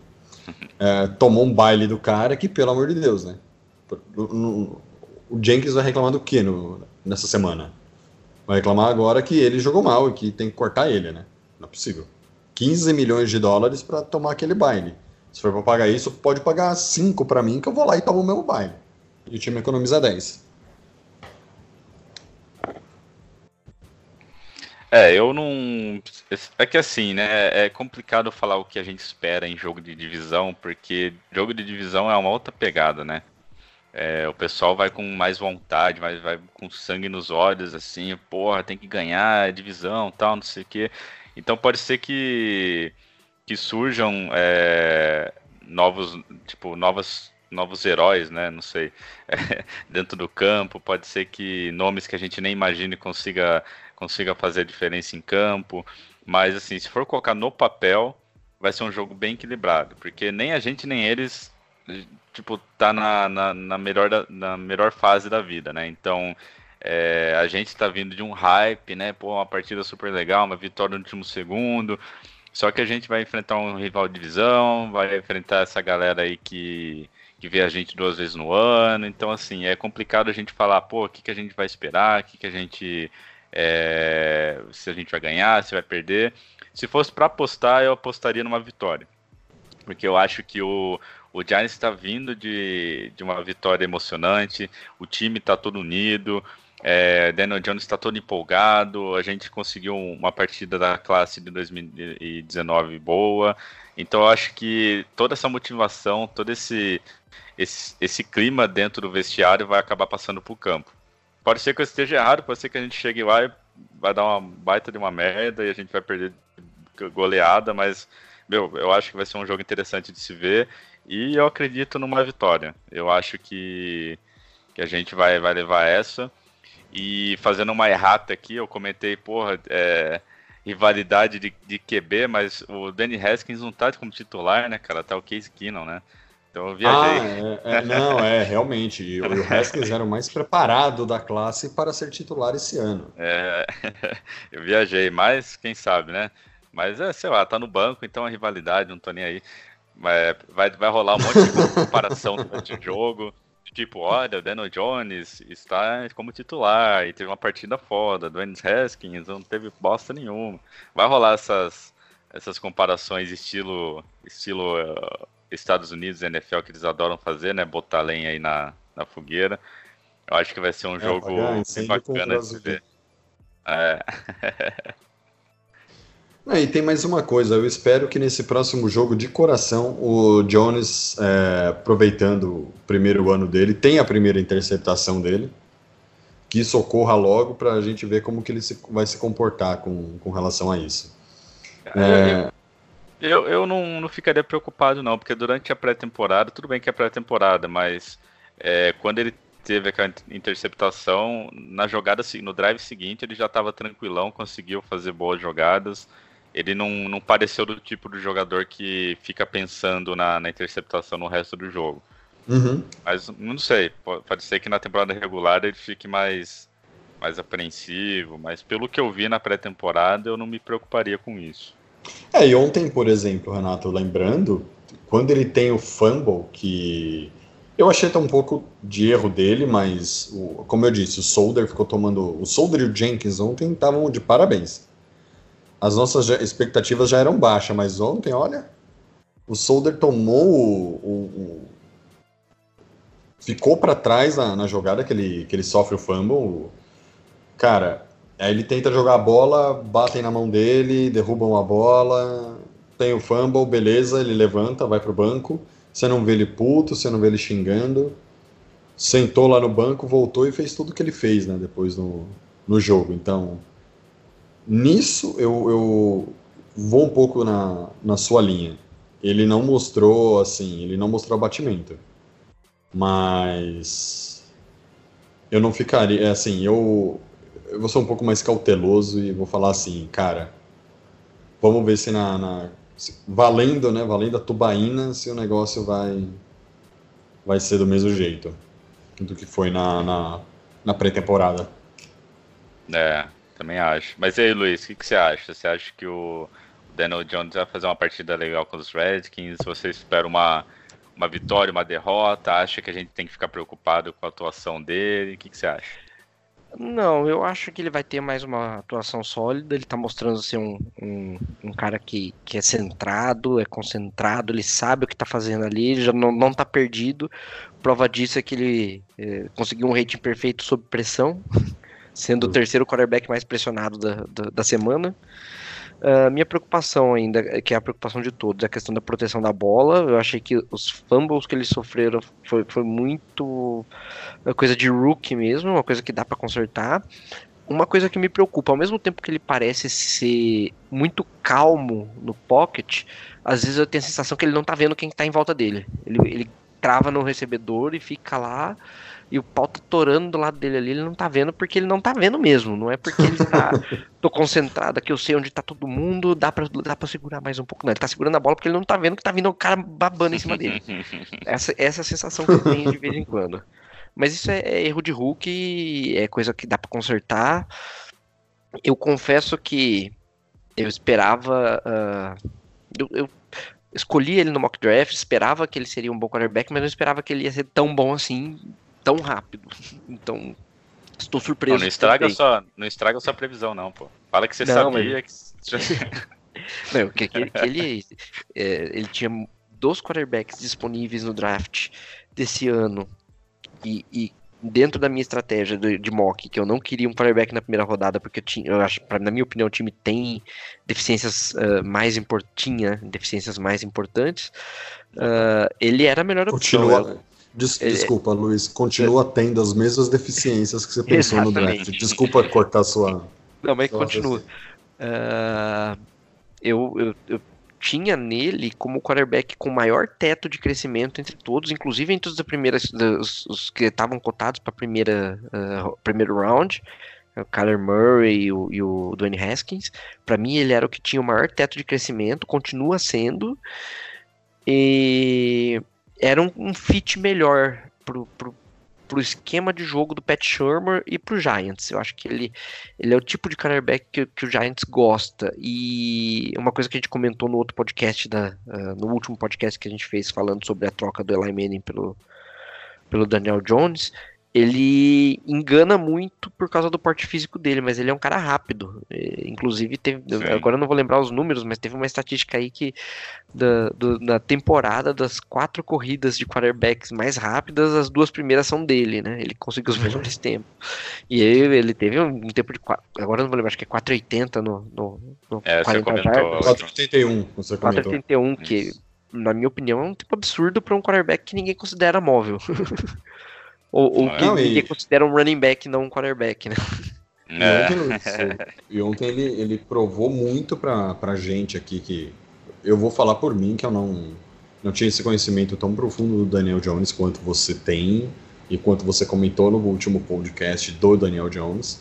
[0.79, 3.37] É, tomou um baile do cara que, pelo amor de Deus, né?
[4.17, 7.73] o Jenkins vai reclamar do que no, nessa semana?
[8.47, 11.25] Vai reclamar agora que ele jogou mal e que tem que cortar ele, né?
[11.59, 12.07] Não é possível.
[12.55, 14.95] 15 milhões de dólares para tomar aquele baile.
[15.33, 18.01] Se for para pagar isso, pode pagar 5 para mim que eu vou lá e
[18.01, 18.73] tomo o meu baile.
[19.27, 20.51] E o time economiza 10.
[24.91, 26.03] É, eu não.
[26.59, 27.65] É que assim, né?
[27.67, 31.65] É complicado falar o que a gente espera em jogo de divisão, porque jogo de
[31.65, 33.23] divisão é uma outra pegada, né?
[33.93, 38.63] É, o pessoal vai com mais vontade, vai, vai com sangue nos olhos, assim, porra,
[38.63, 40.91] tem que ganhar a divisão, tal, não sei o quê.
[41.37, 42.93] Então pode ser que,
[43.51, 45.33] que surjam é,
[45.67, 48.49] novos, tipo, novas, novos heróis, né?
[48.49, 48.93] Não sei,
[49.27, 50.79] é, dentro do campo.
[50.79, 53.65] Pode ser que nomes que a gente nem imagine consiga
[53.97, 55.85] consiga fazer a diferença em campo.
[56.25, 58.17] Mas, assim, se for colocar no papel,
[58.61, 61.53] vai ser um jogo bem equilibrado, porque nem a gente nem eles,
[62.33, 65.89] tipo, tá na, na, na melhor, da, na melhor fase da vida, né?
[65.89, 66.37] Então,
[66.81, 69.13] é, a gente tá vindo de um hype, né?
[69.13, 71.99] Pô, uma partida super legal, uma vitória no último segundo.
[72.53, 76.37] Só que a gente vai enfrentar um rival de divisão, vai enfrentar essa galera aí
[76.37, 77.09] que,
[77.39, 79.07] que vê a gente duas vezes no ano.
[79.07, 82.21] Então, assim, é complicado a gente falar, pô, o que, que a gente vai esperar,
[82.21, 83.11] o que, que a gente
[83.53, 86.33] é, se a gente vai ganhar, se vai perder.
[86.73, 89.07] Se fosse para apostar, eu apostaria numa vitória.
[89.85, 91.01] Porque eu acho que o,
[91.33, 96.45] o Giants está vindo de, de uma vitória emocionante, o time está todo unido,
[96.83, 102.99] é, Daniel Jones está todo empolgado, a gente conseguiu uma partida da classe de 2019
[102.99, 103.57] boa.
[103.97, 107.01] Então eu acho que toda essa motivação, todo esse,
[107.59, 110.91] esse, esse clima dentro do vestiário vai acabar passando para o campo.
[111.45, 113.51] Pode ser que eu esteja errado, pode ser que a gente chegue lá e
[113.99, 116.33] vai dar uma baita de uma merda e a gente vai perder
[117.13, 118.09] goleada, mas,
[118.49, 120.69] meu, eu acho que vai ser um jogo interessante de se ver
[121.07, 122.75] e eu acredito numa vitória.
[122.91, 124.19] Eu acho que,
[124.75, 126.31] que a gente vai, vai levar essa.
[126.93, 130.21] E fazendo uma errata aqui, eu comentei, porra, é,
[130.65, 135.05] rivalidade de, de QB, mas o Danny Haskins não tá como titular, né, cara?
[135.05, 136.03] Tá o Case Keenum, né?
[136.51, 137.19] Então eu viajei.
[137.21, 139.21] Ah, é, é, não, é, realmente.
[139.21, 143.13] O, o Haskins era o mais preparado da classe para ser titular esse ano.
[143.17, 143.67] É,
[144.51, 146.31] eu viajei, mas quem sabe, né?
[146.73, 149.43] Mas é, sei lá, tá no banco, então a rivalidade, não tô nem aí.
[149.95, 153.33] Mas vai, vai rolar um monte de comparação durante o jogo.
[153.73, 158.29] Tipo, olha, o Daniel Jones está como titular e teve uma partida foda.
[158.29, 160.59] Dennis Haskins não teve bosta nenhuma.
[160.95, 161.95] Vai rolar essas,
[162.33, 167.65] essas comparações estilo, estilo uh, Estados Unidos e NFL que eles adoram fazer, né?
[167.65, 169.59] Botar lenha aí na, na fogueira.
[170.27, 172.83] Eu acho que vai ser um é, jogo bem bacana de ver.
[173.67, 174.05] É.
[176.59, 181.17] e tem mais uma coisa, eu espero que nesse próximo jogo de coração o Jones,
[181.19, 185.51] é, aproveitando o primeiro ano dele, tenha a primeira interceptação dele,
[186.49, 189.79] que isso ocorra logo para a gente ver como que ele se, vai se comportar
[189.79, 191.17] com, com relação a isso.
[191.95, 192.51] É,
[193.21, 196.93] eu, eu não, não ficaria preocupado, não, porque durante a pré-temporada, tudo bem que é
[196.93, 198.19] pré-temporada, mas
[198.59, 204.31] é, quando ele teve aquela interceptação, na jogada, no drive seguinte, ele já estava tranquilão,
[204.33, 206.09] conseguiu fazer boas jogadas.
[206.55, 211.29] Ele não, não pareceu do tipo de jogador que fica pensando na, na interceptação no
[211.29, 212.03] resto do jogo.
[212.49, 212.83] Uhum.
[213.05, 216.69] Mas não sei, pode ser que na temporada regular ele fique mais,
[217.21, 221.75] mais apreensivo, mas pelo que eu vi na pré-temporada eu não me preocuparia com isso.
[222.33, 224.65] É, e ontem, por exemplo, Renato, lembrando,
[225.07, 227.31] quando ele tem o fumble, que
[227.77, 231.67] eu achei até um pouco de erro dele, mas o, como eu disse, o Solder
[231.67, 232.41] ficou tomando.
[232.41, 234.89] O Solder e o Jenkins ontem estavam de parabéns.
[235.81, 238.67] As nossas expectativas já eram baixas, mas ontem, olha,
[239.47, 241.61] o Solder tomou o, o, o
[243.41, 246.67] ficou para trás na, na, jogada que ele, que ele sofre o fumble.
[247.57, 248.07] Cara,
[248.39, 252.59] aí ele tenta jogar a bola, batem na mão dele, derrubam a bola,
[252.99, 255.61] tem o fumble, beleza, ele levanta, vai pro banco.
[255.93, 258.13] Você não vê ele puto, você não vê ele xingando.
[258.97, 262.27] Sentou lá no banco, voltou e fez tudo que ele fez, né, depois no,
[262.69, 263.15] no jogo.
[263.15, 263.59] Então,
[264.71, 266.29] nisso eu, eu
[266.77, 268.79] vou um pouco na, na sua linha.
[269.23, 271.99] Ele não mostrou, assim, ele não mostrou abatimento.
[272.95, 274.45] Mas
[275.51, 277.21] eu não ficaria, assim, eu,
[277.69, 280.53] eu vou ser um pouco mais cauteloso e vou falar assim, cara,
[281.61, 282.71] vamos ver se na, na
[283.27, 286.29] valendo, né, valendo a tubaína, se o negócio vai
[287.45, 288.55] vai ser do mesmo jeito
[289.21, 290.41] do que foi na, na,
[290.85, 291.69] na pré-temporada.
[292.93, 293.27] É,
[293.61, 294.15] também acho.
[294.19, 295.53] Mas e aí, Luiz, o que, que, você acha?
[295.53, 296.49] Você acha que o
[296.97, 299.59] Daniel Jones vai fazer uma partida legal com os Redskins?
[299.63, 300.65] Você espera uma,
[301.15, 302.55] uma vitória, uma derrota?
[302.55, 305.35] Acha que a gente tem que ficar preocupado com a atuação dele?
[305.35, 306.11] O que, que você acha?
[306.79, 309.75] Não, eu acho que ele vai ter mais uma atuação sólida.
[309.75, 314.63] Ele tá mostrando ser um, um, um, cara que, que é centrado, é concentrado, ele
[314.63, 317.31] sabe o que tá fazendo ali, ele já não, não tá perdido.
[317.83, 321.43] Prova disso é que ele é, conseguiu um rating perfeito sob pressão,
[322.21, 325.15] sendo o terceiro quarterback mais pressionado da, da, da semana.
[326.01, 329.41] Uh, minha preocupação ainda, que é a preocupação de todos, é a questão da proteção
[329.41, 330.11] da bola.
[330.11, 333.85] Eu achei que os fumbles que eles sofreram foi, foi muito
[334.45, 337.03] uma coisa de rookie mesmo, uma coisa que dá para consertar.
[337.69, 342.35] Uma coisa que me preocupa, ao mesmo tempo que ele parece ser muito calmo no
[342.35, 343.05] pocket,
[343.45, 345.55] às vezes eu tenho a sensação que ele não tá vendo quem tá em volta
[345.55, 345.87] dele.
[346.05, 348.77] Ele, ele trava no recebedor e fica lá
[349.31, 351.87] e o pau tá torando do lado dele ali, ele não tá vendo porque ele
[351.87, 353.71] não tá vendo mesmo, não é porque ele tá
[354.21, 357.59] tô concentrado aqui, eu sei onde tá todo mundo, dá pra, dá pra segurar mais
[357.59, 359.31] um pouco, não, ele tá segurando a bola porque ele não tá vendo que tá
[359.31, 360.83] vindo o cara babando em cima dele.
[361.47, 363.63] Essa, essa é a sensação que eu tenho de vez em quando.
[364.15, 367.67] Mas isso é, é erro de Hulk, é coisa que dá para consertar.
[368.83, 370.13] Eu confesso que
[370.77, 371.81] eu esperava.
[371.87, 372.51] Uh,
[372.99, 373.31] eu, eu,
[373.95, 377.23] escolhi ele no mock draft, esperava que ele seria um bom quarterback, mas não esperava
[377.23, 378.59] que ele ia ser tão bom assim
[379.03, 379.69] tão rápido.
[380.09, 380.55] Então,
[381.19, 381.77] estou surpreso.
[381.77, 384.09] Não, não estraga, só, não estraga sua previsão, não, pô.
[384.31, 385.55] Fala que você não, sabia mas...
[385.63, 386.95] que.
[386.99, 388.07] não, que, que, que ele,
[388.55, 389.31] é, ele tinha
[389.73, 391.91] dois quarterbacks disponíveis no draft
[392.35, 393.09] desse ano.
[393.85, 394.33] E, e
[394.63, 397.85] dentro da minha estratégia de, de, mock, que eu não queria um quarterback na primeira
[397.85, 400.43] rodada, porque eu, tinha, eu acho, pra, na minha opinião, o time tem
[400.87, 404.53] deficiências uh, mais importantes, deficiências mais importantes.
[405.15, 406.83] Uh, ele era a melhor opção.
[406.83, 407.21] Continua,
[407.53, 411.79] Des, ele, desculpa, Luiz, continua é, tendo as mesmas deficiências que você pensou exatamente.
[411.79, 411.99] no draft.
[411.99, 413.27] Desculpa cortar sua.
[413.63, 414.39] Não, mas continua.
[414.39, 415.99] Uh,
[416.63, 417.41] eu, eu, eu,
[417.81, 422.85] tinha nele como quarterback com maior teto de crescimento entre todos, inclusive entre os, primeiras,
[423.19, 426.83] os, os que estavam cotados para primeira uh, primeiro round,
[427.37, 429.91] o Kyler Murray e o, e o Dwayne Haskins.
[430.25, 433.59] Para mim, ele era o que tinha o maior teto de crescimento, continua sendo.
[434.67, 435.83] E
[436.21, 438.55] era um, um fit melhor pro, pro,
[439.09, 441.91] pro esquema de jogo do Pat Shermer e pro Giants.
[441.91, 442.53] Eu acho que ele,
[442.99, 445.53] ele é o tipo de quarterback que, que o Giants gosta.
[445.59, 449.79] E uma coisa que a gente comentou no outro podcast, da, uh, no último podcast
[449.79, 452.17] que a gente fez falando sobre a troca do Eli Manning pelo,
[453.09, 454.13] pelo Daniel Jones,
[454.53, 459.01] ele engana muito por causa do porte físico dele, mas ele é um cara rápido.
[459.09, 460.23] É, inclusive, teve,
[460.53, 462.93] agora eu não vou lembrar os números, mas teve uma estatística aí que
[463.55, 468.85] da, do, na temporada das quatro corridas de quarterbacks mais rápidas, as duas primeiras são
[468.85, 469.41] dele, né?
[469.41, 470.05] Ele conseguiu os uhum.
[470.05, 470.69] melhores tempos.
[471.29, 472.81] E ele, ele teve um, tempo de.
[473.21, 477.47] Agora eu não vou lembrar, acho que é 4,80 no, no, no é, 40 4,81,
[477.57, 478.93] você 4,81, que
[479.33, 482.59] na minha opinião é um tipo absurdo para um quarterback que ninguém considera móvel.
[483.93, 484.83] Ou, ou que não, ninguém e...
[484.83, 486.77] considera um running back, não um quarterback, né?
[487.49, 487.91] É.
[487.91, 488.59] E ontem,
[488.91, 492.33] e ontem ele, ele provou muito pra, pra gente aqui que.
[492.85, 494.29] Eu vou falar por mim que eu não,
[494.83, 498.31] não tinha esse conhecimento tão profundo do Daniel Jones quanto você tem.
[498.71, 502.01] e quanto você comentou no último podcast do Daniel Jones.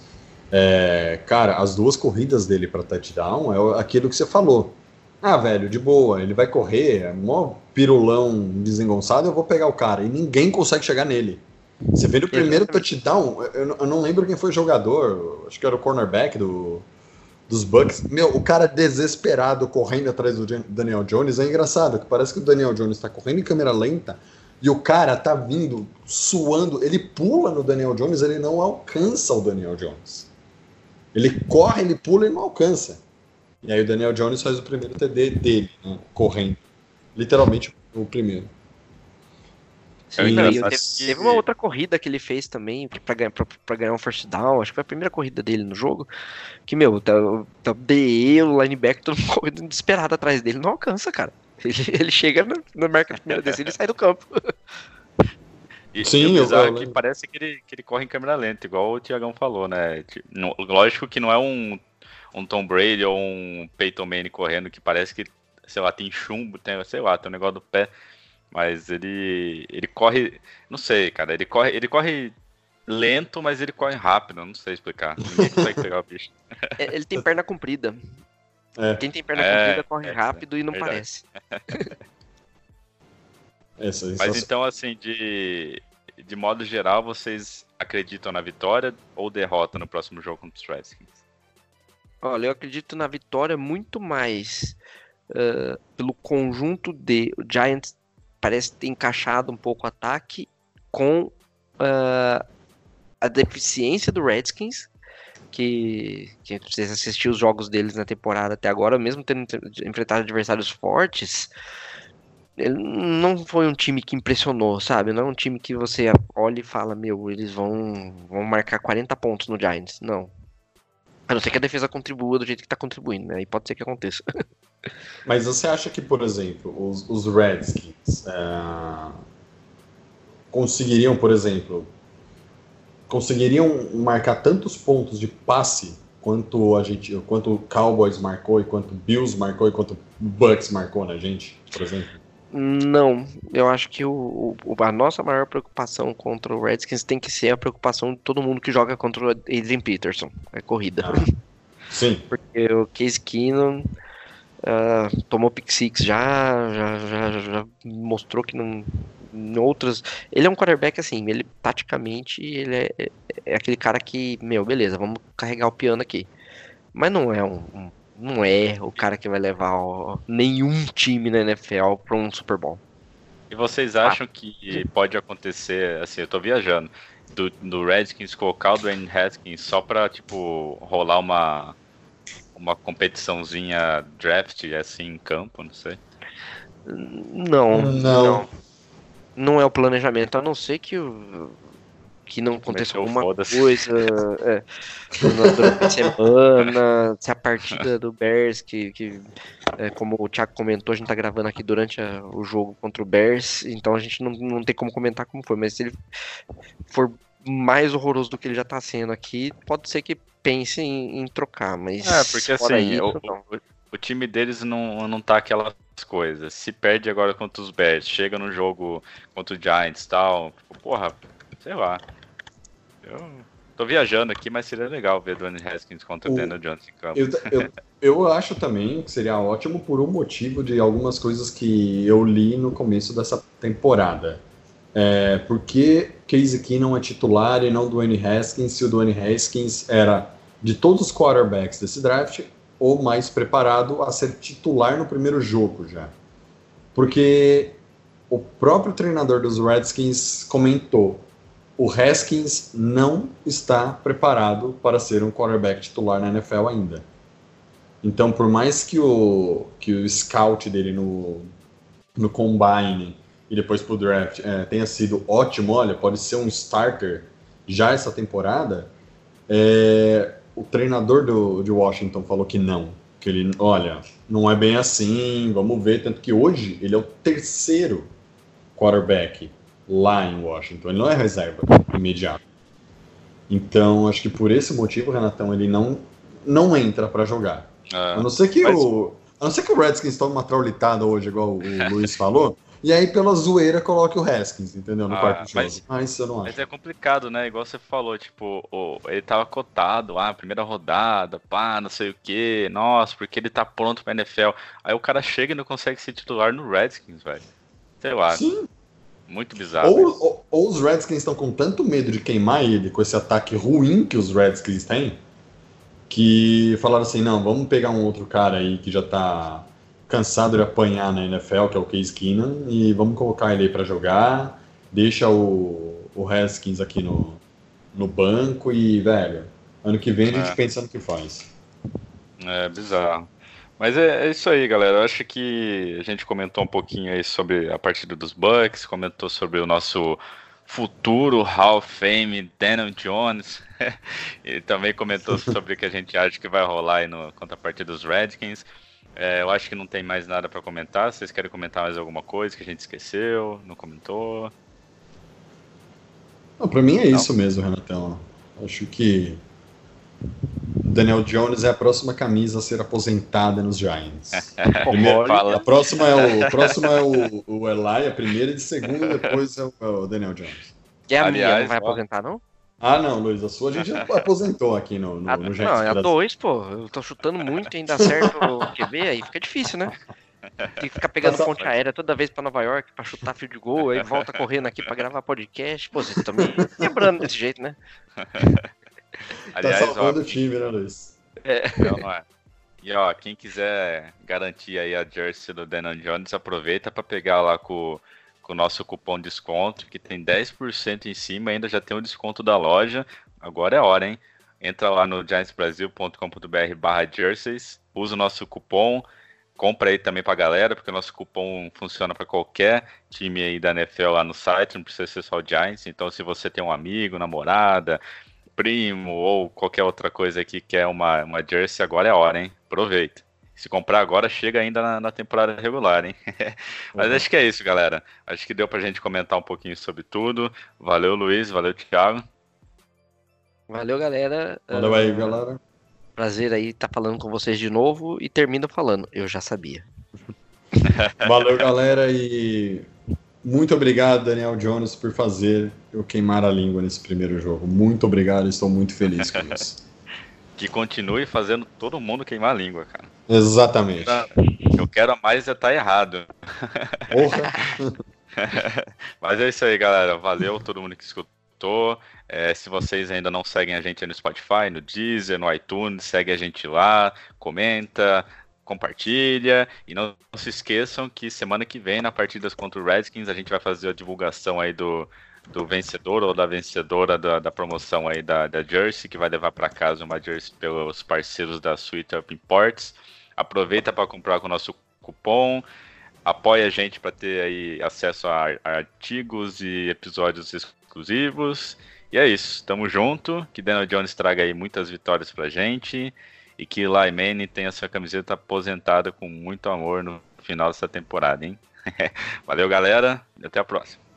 [0.51, 4.73] É, cara, as duas corridas dele para touchdown é aquilo que você falou.
[5.21, 9.73] Ah, velho, de boa, ele vai correr, é mó pirulão desengonçado, eu vou pegar o
[9.73, 10.03] cara.
[10.03, 11.39] E ninguém consegue chegar nele.
[11.81, 15.65] Você vê no primeiro touchdown, eu, eu não lembro quem foi o jogador, acho que
[15.65, 16.81] era o cornerback do,
[17.47, 18.03] dos Bucks.
[18.09, 22.43] Meu, o cara desesperado correndo atrás do Daniel Jones é engraçado, que parece que o
[22.43, 24.19] Daniel Jones está correndo em câmera lenta
[24.61, 29.41] e o cara tá vindo suando, ele pula no Daniel Jones, ele não alcança o
[29.41, 30.29] Daniel Jones.
[31.15, 32.99] Ele corre, ele pula e não alcança.
[33.63, 36.57] E aí o Daniel Jones faz o primeiro TD dele, né, correndo.
[37.15, 38.47] Literalmente o primeiro.
[40.09, 43.75] Sim, e teve, teve, uma outra corrida que ele fez também pra ganhar, pra, pra,
[43.75, 44.59] ganhar um first down.
[44.59, 46.07] Acho que foi a primeira corrida dele no jogo.
[46.65, 47.13] Que, meu, tá,
[47.61, 50.57] tá DE, o linebacker, todo mundo correndo desesperado atrás dele.
[50.57, 51.31] Não alcança, cara.
[51.63, 54.25] Ele, ele chega na, na marca da primeira descida e sai do campo.
[55.91, 58.67] E, Sim, e o eu, que parece que ele, que ele corre em câmera lenta,
[58.67, 60.05] igual o Tiagão falou, né?
[60.59, 61.79] Lógico que não é um,
[62.31, 65.25] um Tom Brady ou um Peyton Manning correndo que parece que,
[65.65, 67.89] sei lá, tem chumbo, tem, sei lá, tem um negócio do pé.
[68.51, 70.39] Mas ele ele corre,
[70.69, 72.33] não sei, cara, ele corre, ele corre
[72.87, 75.15] lento, mas ele corre rápido, não sei explicar.
[75.17, 76.31] Ninguém consegue pegar o bicho.
[76.77, 77.95] É, ele tem perna comprida.
[78.77, 78.95] É.
[78.95, 80.91] Quem tem perna é, comprida corre é, rápido e não verdade.
[80.91, 81.25] parece.
[83.79, 85.81] Essa, Mas então, assim, de,
[86.17, 91.07] de modo geral, vocês acreditam na vitória ou derrota no próximo jogo contra os Redskins?
[92.21, 94.75] Olha, eu acredito na vitória muito mais
[95.29, 97.33] uh, pelo conjunto de.
[97.37, 97.95] O Giants
[98.39, 100.47] parece ter encaixado um pouco o ataque
[100.91, 102.45] com uh,
[103.19, 104.87] a deficiência do Redskins.
[105.51, 109.47] Que, que vocês assistiram os jogos deles na temporada até agora, mesmo tendo
[109.83, 111.49] enfrentado adversários fortes,
[112.55, 115.11] ele não foi um time que impressionou, sabe?
[115.11, 119.15] Não é um time que você olha e fala, meu, eles vão, vão marcar 40
[119.15, 119.99] pontos no Giants.
[120.01, 120.29] Não.
[121.27, 123.41] A não ser que a defesa contribua do jeito que tá contribuindo, né?
[123.41, 124.23] E pode ser que aconteça.
[125.25, 129.11] Mas você acha que, por exemplo, os, os Redskins é,
[130.49, 131.85] conseguiriam, por exemplo,
[133.07, 138.91] conseguiriam marcar tantos pontos de passe quanto a gente, quanto o Cowboys marcou e quanto
[138.91, 142.09] o Bills marcou e quanto o Bucks marcou na gente, por exemplo?
[142.51, 147.31] Não, eu acho que o, o, a nossa maior preocupação contra o Redskins tem que
[147.31, 151.03] ser a preocupação de todo mundo que joga contra o Adrian Peterson, a corrida.
[151.05, 151.25] Ah,
[151.91, 152.19] sim.
[152.27, 153.83] Porque o Case Keenum
[154.69, 158.83] uh, tomou pick six já, já, já, já, mostrou que não.
[159.31, 160.03] Em outras.
[160.31, 163.11] Ele é um quarterback assim, ele taticamente ele é, é,
[163.45, 166.25] é aquele cara que, meu, beleza, vamos carregar o piano aqui.
[166.91, 171.29] Mas não é um, um não é o cara que vai levar ó, nenhum time
[171.29, 172.77] na NFL para um Super Bowl.
[173.49, 174.29] E vocês acham ah.
[174.31, 176.91] que pode acontecer, assim, eu tô viajando,
[177.33, 181.75] do, do Redskins colocar o Dwayne Haskins só pra, tipo, rolar uma,
[182.59, 185.97] uma competiçãozinha draft, assim, em campo, não sei?
[186.85, 187.91] Não, não.
[187.91, 188.49] Não,
[189.35, 191.51] não é o planejamento, a não ser que o
[192.29, 193.91] que não aconteça alguma coisa
[194.41, 194.63] é,
[195.55, 199.19] durante a semana, se a partida do Bears, que, que
[199.79, 203.01] é, como o Thiago comentou, a gente tá gravando aqui durante a, o jogo contra
[203.01, 205.93] o Bears, então a gente não, não tem como comentar como foi, mas se ele
[206.85, 207.11] for
[207.47, 211.27] mais horroroso do que ele já tá sendo aqui, pode ser que pense em, em
[211.27, 212.05] trocar, mas...
[212.05, 213.61] É, porque assim, isso, o, o,
[213.93, 215.73] o, time deles não, não tá aquelas
[216.07, 219.03] coisas, se perde agora contra os Bears, chega no jogo
[219.35, 221.13] contra o Giants e tal, porra,
[221.61, 221.97] sei lá,
[223.03, 227.01] eu tô viajando aqui, mas seria legal ver Dwayne Haskins contra o Daniel Jones em
[227.01, 227.19] campo.
[227.19, 227.71] Eu, eu,
[228.01, 232.57] eu, acho também que seria ótimo por um motivo de algumas coisas que eu li
[232.57, 234.39] no começo dessa temporada.
[234.93, 240.33] É, porque Casey Keenum é titular e não Dwayne Haskins, se o Dwayne Haskins era,
[240.61, 242.41] de todos os quarterbacks desse draft,
[242.79, 246.09] o mais preparado a ser titular no primeiro jogo já.
[246.95, 247.71] Porque
[248.29, 251.19] o próprio treinador dos Redskins comentou
[251.79, 257.01] o Haskins não está preparado para ser um quarterback titular na NFL ainda.
[258.03, 261.37] Então, por mais que o, que o scout dele no,
[262.17, 263.15] no combine
[263.49, 267.23] e depois pro draft é, tenha sido ótimo, olha, pode ser um starter
[267.67, 268.89] já essa temporada,
[269.47, 272.89] é, o treinador do, de Washington falou que não.
[273.19, 276.03] Que ele, olha, não é bem assim, vamos ver.
[276.03, 278.05] Tanto que hoje ele é o terceiro
[278.77, 279.49] quarterback
[279.87, 280.89] lá em Washington.
[280.89, 281.61] Ele não é reserva
[281.93, 282.43] imediato.
[283.49, 285.97] Então, acho que por esse motivo, Renatão, ele não,
[286.45, 287.69] não entra para jogar.
[287.91, 288.75] Ah, a não ser que mas...
[288.77, 289.13] o.
[289.41, 292.93] A não ser que o Redskins tome uma traulitada hoje, igual o Luiz falou, E
[292.93, 295.07] aí, pela zoeira, coloque o Haskins, entendeu?
[295.09, 295.51] No Ah, quarto jogo.
[295.55, 296.43] mas- Mas, eu não acho.
[296.45, 297.45] Mas é complicado, né?
[297.45, 302.15] Igual você falou, tipo, o- ele tava cotado, ah, primeira rodada, pá, não sei o
[302.23, 304.51] quê, nossa, porque ele tá pronto pra NFL.
[304.81, 307.41] Aí o cara chega e não consegue ser titular no Redskins, velho.
[307.99, 308.63] Sei lá, Sim.
[309.27, 309.91] muito bizarro.
[309.91, 310.23] Ou, isso.
[310.23, 314.05] ou- ou os Redskins estão com tanto medo de queimar ele com esse ataque ruim
[314.05, 315.19] que os Redskins têm,
[316.07, 319.63] que falaram assim: não, vamos pegar um outro cara aí que já tá
[320.09, 323.69] cansado de apanhar na NFL, que é o Case Keenan, e vamos colocar ele aí
[323.69, 327.41] pra jogar, deixa o, o Haskins aqui no,
[327.93, 329.45] no banco e, velho,
[329.83, 330.55] ano que vem a gente É.
[330.55, 331.55] pensa no que faz.
[332.45, 333.29] É bizarro.
[333.77, 334.97] Mas é, é isso aí, galera.
[334.99, 339.29] Eu acho que a gente comentou um pouquinho aí sobre a partida dos Bucks, comentou
[339.29, 340.17] sobre o nosso
[340.65, 343.63] futuro Hall of Fame, Daniel Jones,
[344.43, 347.55] e também comentou sobre o que a gente acha que vai rolar aí no, contra
[347.55, 348.65] a partida dos Redskins.
[349.15, 351.11] É, eu acho que não tem mais nada para comentar.
[351.11, 353.59] Vocês querem comentar mais alguma coisa que a gente esqueceu?
[353.65, 354.51] Não comentou?
[356.59, 358.19] Não, pra mim é isso mesmo, Renatão.
[358.63, 359.37] Acho que
[360.75, 364.31] Daniel Jones é a próxima camisa a ser aposentada nos Giants.
[364.89, 368.61] Primeiro- a próxima é o, a próxima é o, o Eli, a primeira, e de
[368.61, 370.73] segunda depois é o, é o Daniel Jones.
[371.07, 371.81] Que é a minha, Aliás, não vai ó.
[371.81, 372.41] aposentar, não?
[372.79, 375.89] Ah, não, Luiz, a sua a gente aposentou aqui no, no, Ah, no não, é
[375.89, 376.63] a dois, pô.
[376.63, 379.91] Eu tô chutando muito e ainda acerto o QB, aí fica difícil, né?
[380.57, 383.49] Tem que ficar pegando Passa- ponte aérea toda vez pra Nova York pra chutar fio
[383.49, 385.89] de gol, aí volta correndo aqui pra gravar podcast.
[385.89, 386.47] Pô, vocês estão me
[386.79, 387.75] quebrando desse jeito, né?
[389.51, 391.17] Tá Aliás, ó, salvando o time, né, Luiz?
[391.77, 392.23] Não, não é.
[392.81, 397.57] E ó, quem quiser garantir aí a jersey do Daniel Jones, aproveita para pegar lá
[397.57, 397.99] com,
[398.49, 402.01] com o nosso cupom de desconto, que tem 10% em cima, ainda já tem o
[402.01, 403.05] desconto da loja.
[403.39, 404.17] Agora é hora, hein?
[404.59, 409.03] Entra lá no giantsbrasil.com.br barra jerseys, usa o nosso cupom,
[409.55, 413.69] compra aí também pra galera, porque o nosso cupom funciona para qualquer time aí da
[413.69, 415.85] NFL lá no site, não precisa ser só o Giants.
[415.85, 418.01] Então, se você tem um amigo, namorada,
[418.55, 422.51] primo ou qualquer outra coisa que quer uma, uma jersey, agora é hora, hein?
[422.65, 423.28] Aproveita.
[423.59, 426.15] Se comprar agora, chega ainda na, na temporada regular, hein?
[426.95, 428.01] Mas acho que é isso, galera.
[428.25, 430.49] Acho que deu pra gente comentar um pouquinho sobre tudo.
[430.79, 431.49] Valeu, Luiz.
[431.51, 432.23] Valeu, Thiago.
[433.67, 434.61] Valeu, galera.
[434.65, 435.59] Valeu aí, Ah, galera.
[436.15, 439.09] Prazer aí estar falando com vocês de novo e termino falando.
[439.11, 439.83] Eu já sabia.
[441.27, 442.81] Valeu, galera, e
[443.43, 447.67] muito obrigado, Daniel Jones, por fazer eu queimar a língua nesse primeiro jogo.
[447.67, 449.88] Muito obrigado, estou muito feliz com isso.
[450.59, 453.07] Que continue fazendo todo mundo queimar a língua, cara.
[453.29, 454.05] Exatamente.
[454.77, 456.27] Eu quero mais é estar errado.
[457.09, 457.53] Porra.
[459.21, 460.17] Mas é isso aí, galera.
[460.17, 461.97] Valeu todo mundo que escutou.
[462.27, 466.29] É, se vocês ainda não seguem a gente no Spotify, no Deezer, no iTunes, segue
[466.29, 468.25] a gente lá, comenta,
[468.65, 469.65] compartilha.
[469.87, 473.49] E não se esqueçam que semana que vem, na partidas contra o Redskins, a gente
[473.49, 475.07] vai fazer a divulgação aí do,
[475.51, 479.51] do vencedor ou da vencedora da, da promoção aí da, da Jersey, que vai levar
[479.51, 482.93] para casa uma Jersey pelos parceiros da Suite Up Imports.
[483.35, 485.63] Aproveita para comprar com o nosso cupom.
[486.23, 491.77] Apoia a gente para ter aí acesso a, a artigos e episódios exclusivos.
[492.11, 493.47] E é isso, tamo junto.
[493.53, 496.13] Que Daniel Jones traga aí muitas vitórias pra gente.
[496.57, 501.57] E que Eli tenha sua camiseta aposentada com muito amor no final dessa temporada, hein?
[502.45, 504.08] Valeu, galera, e até a próxima.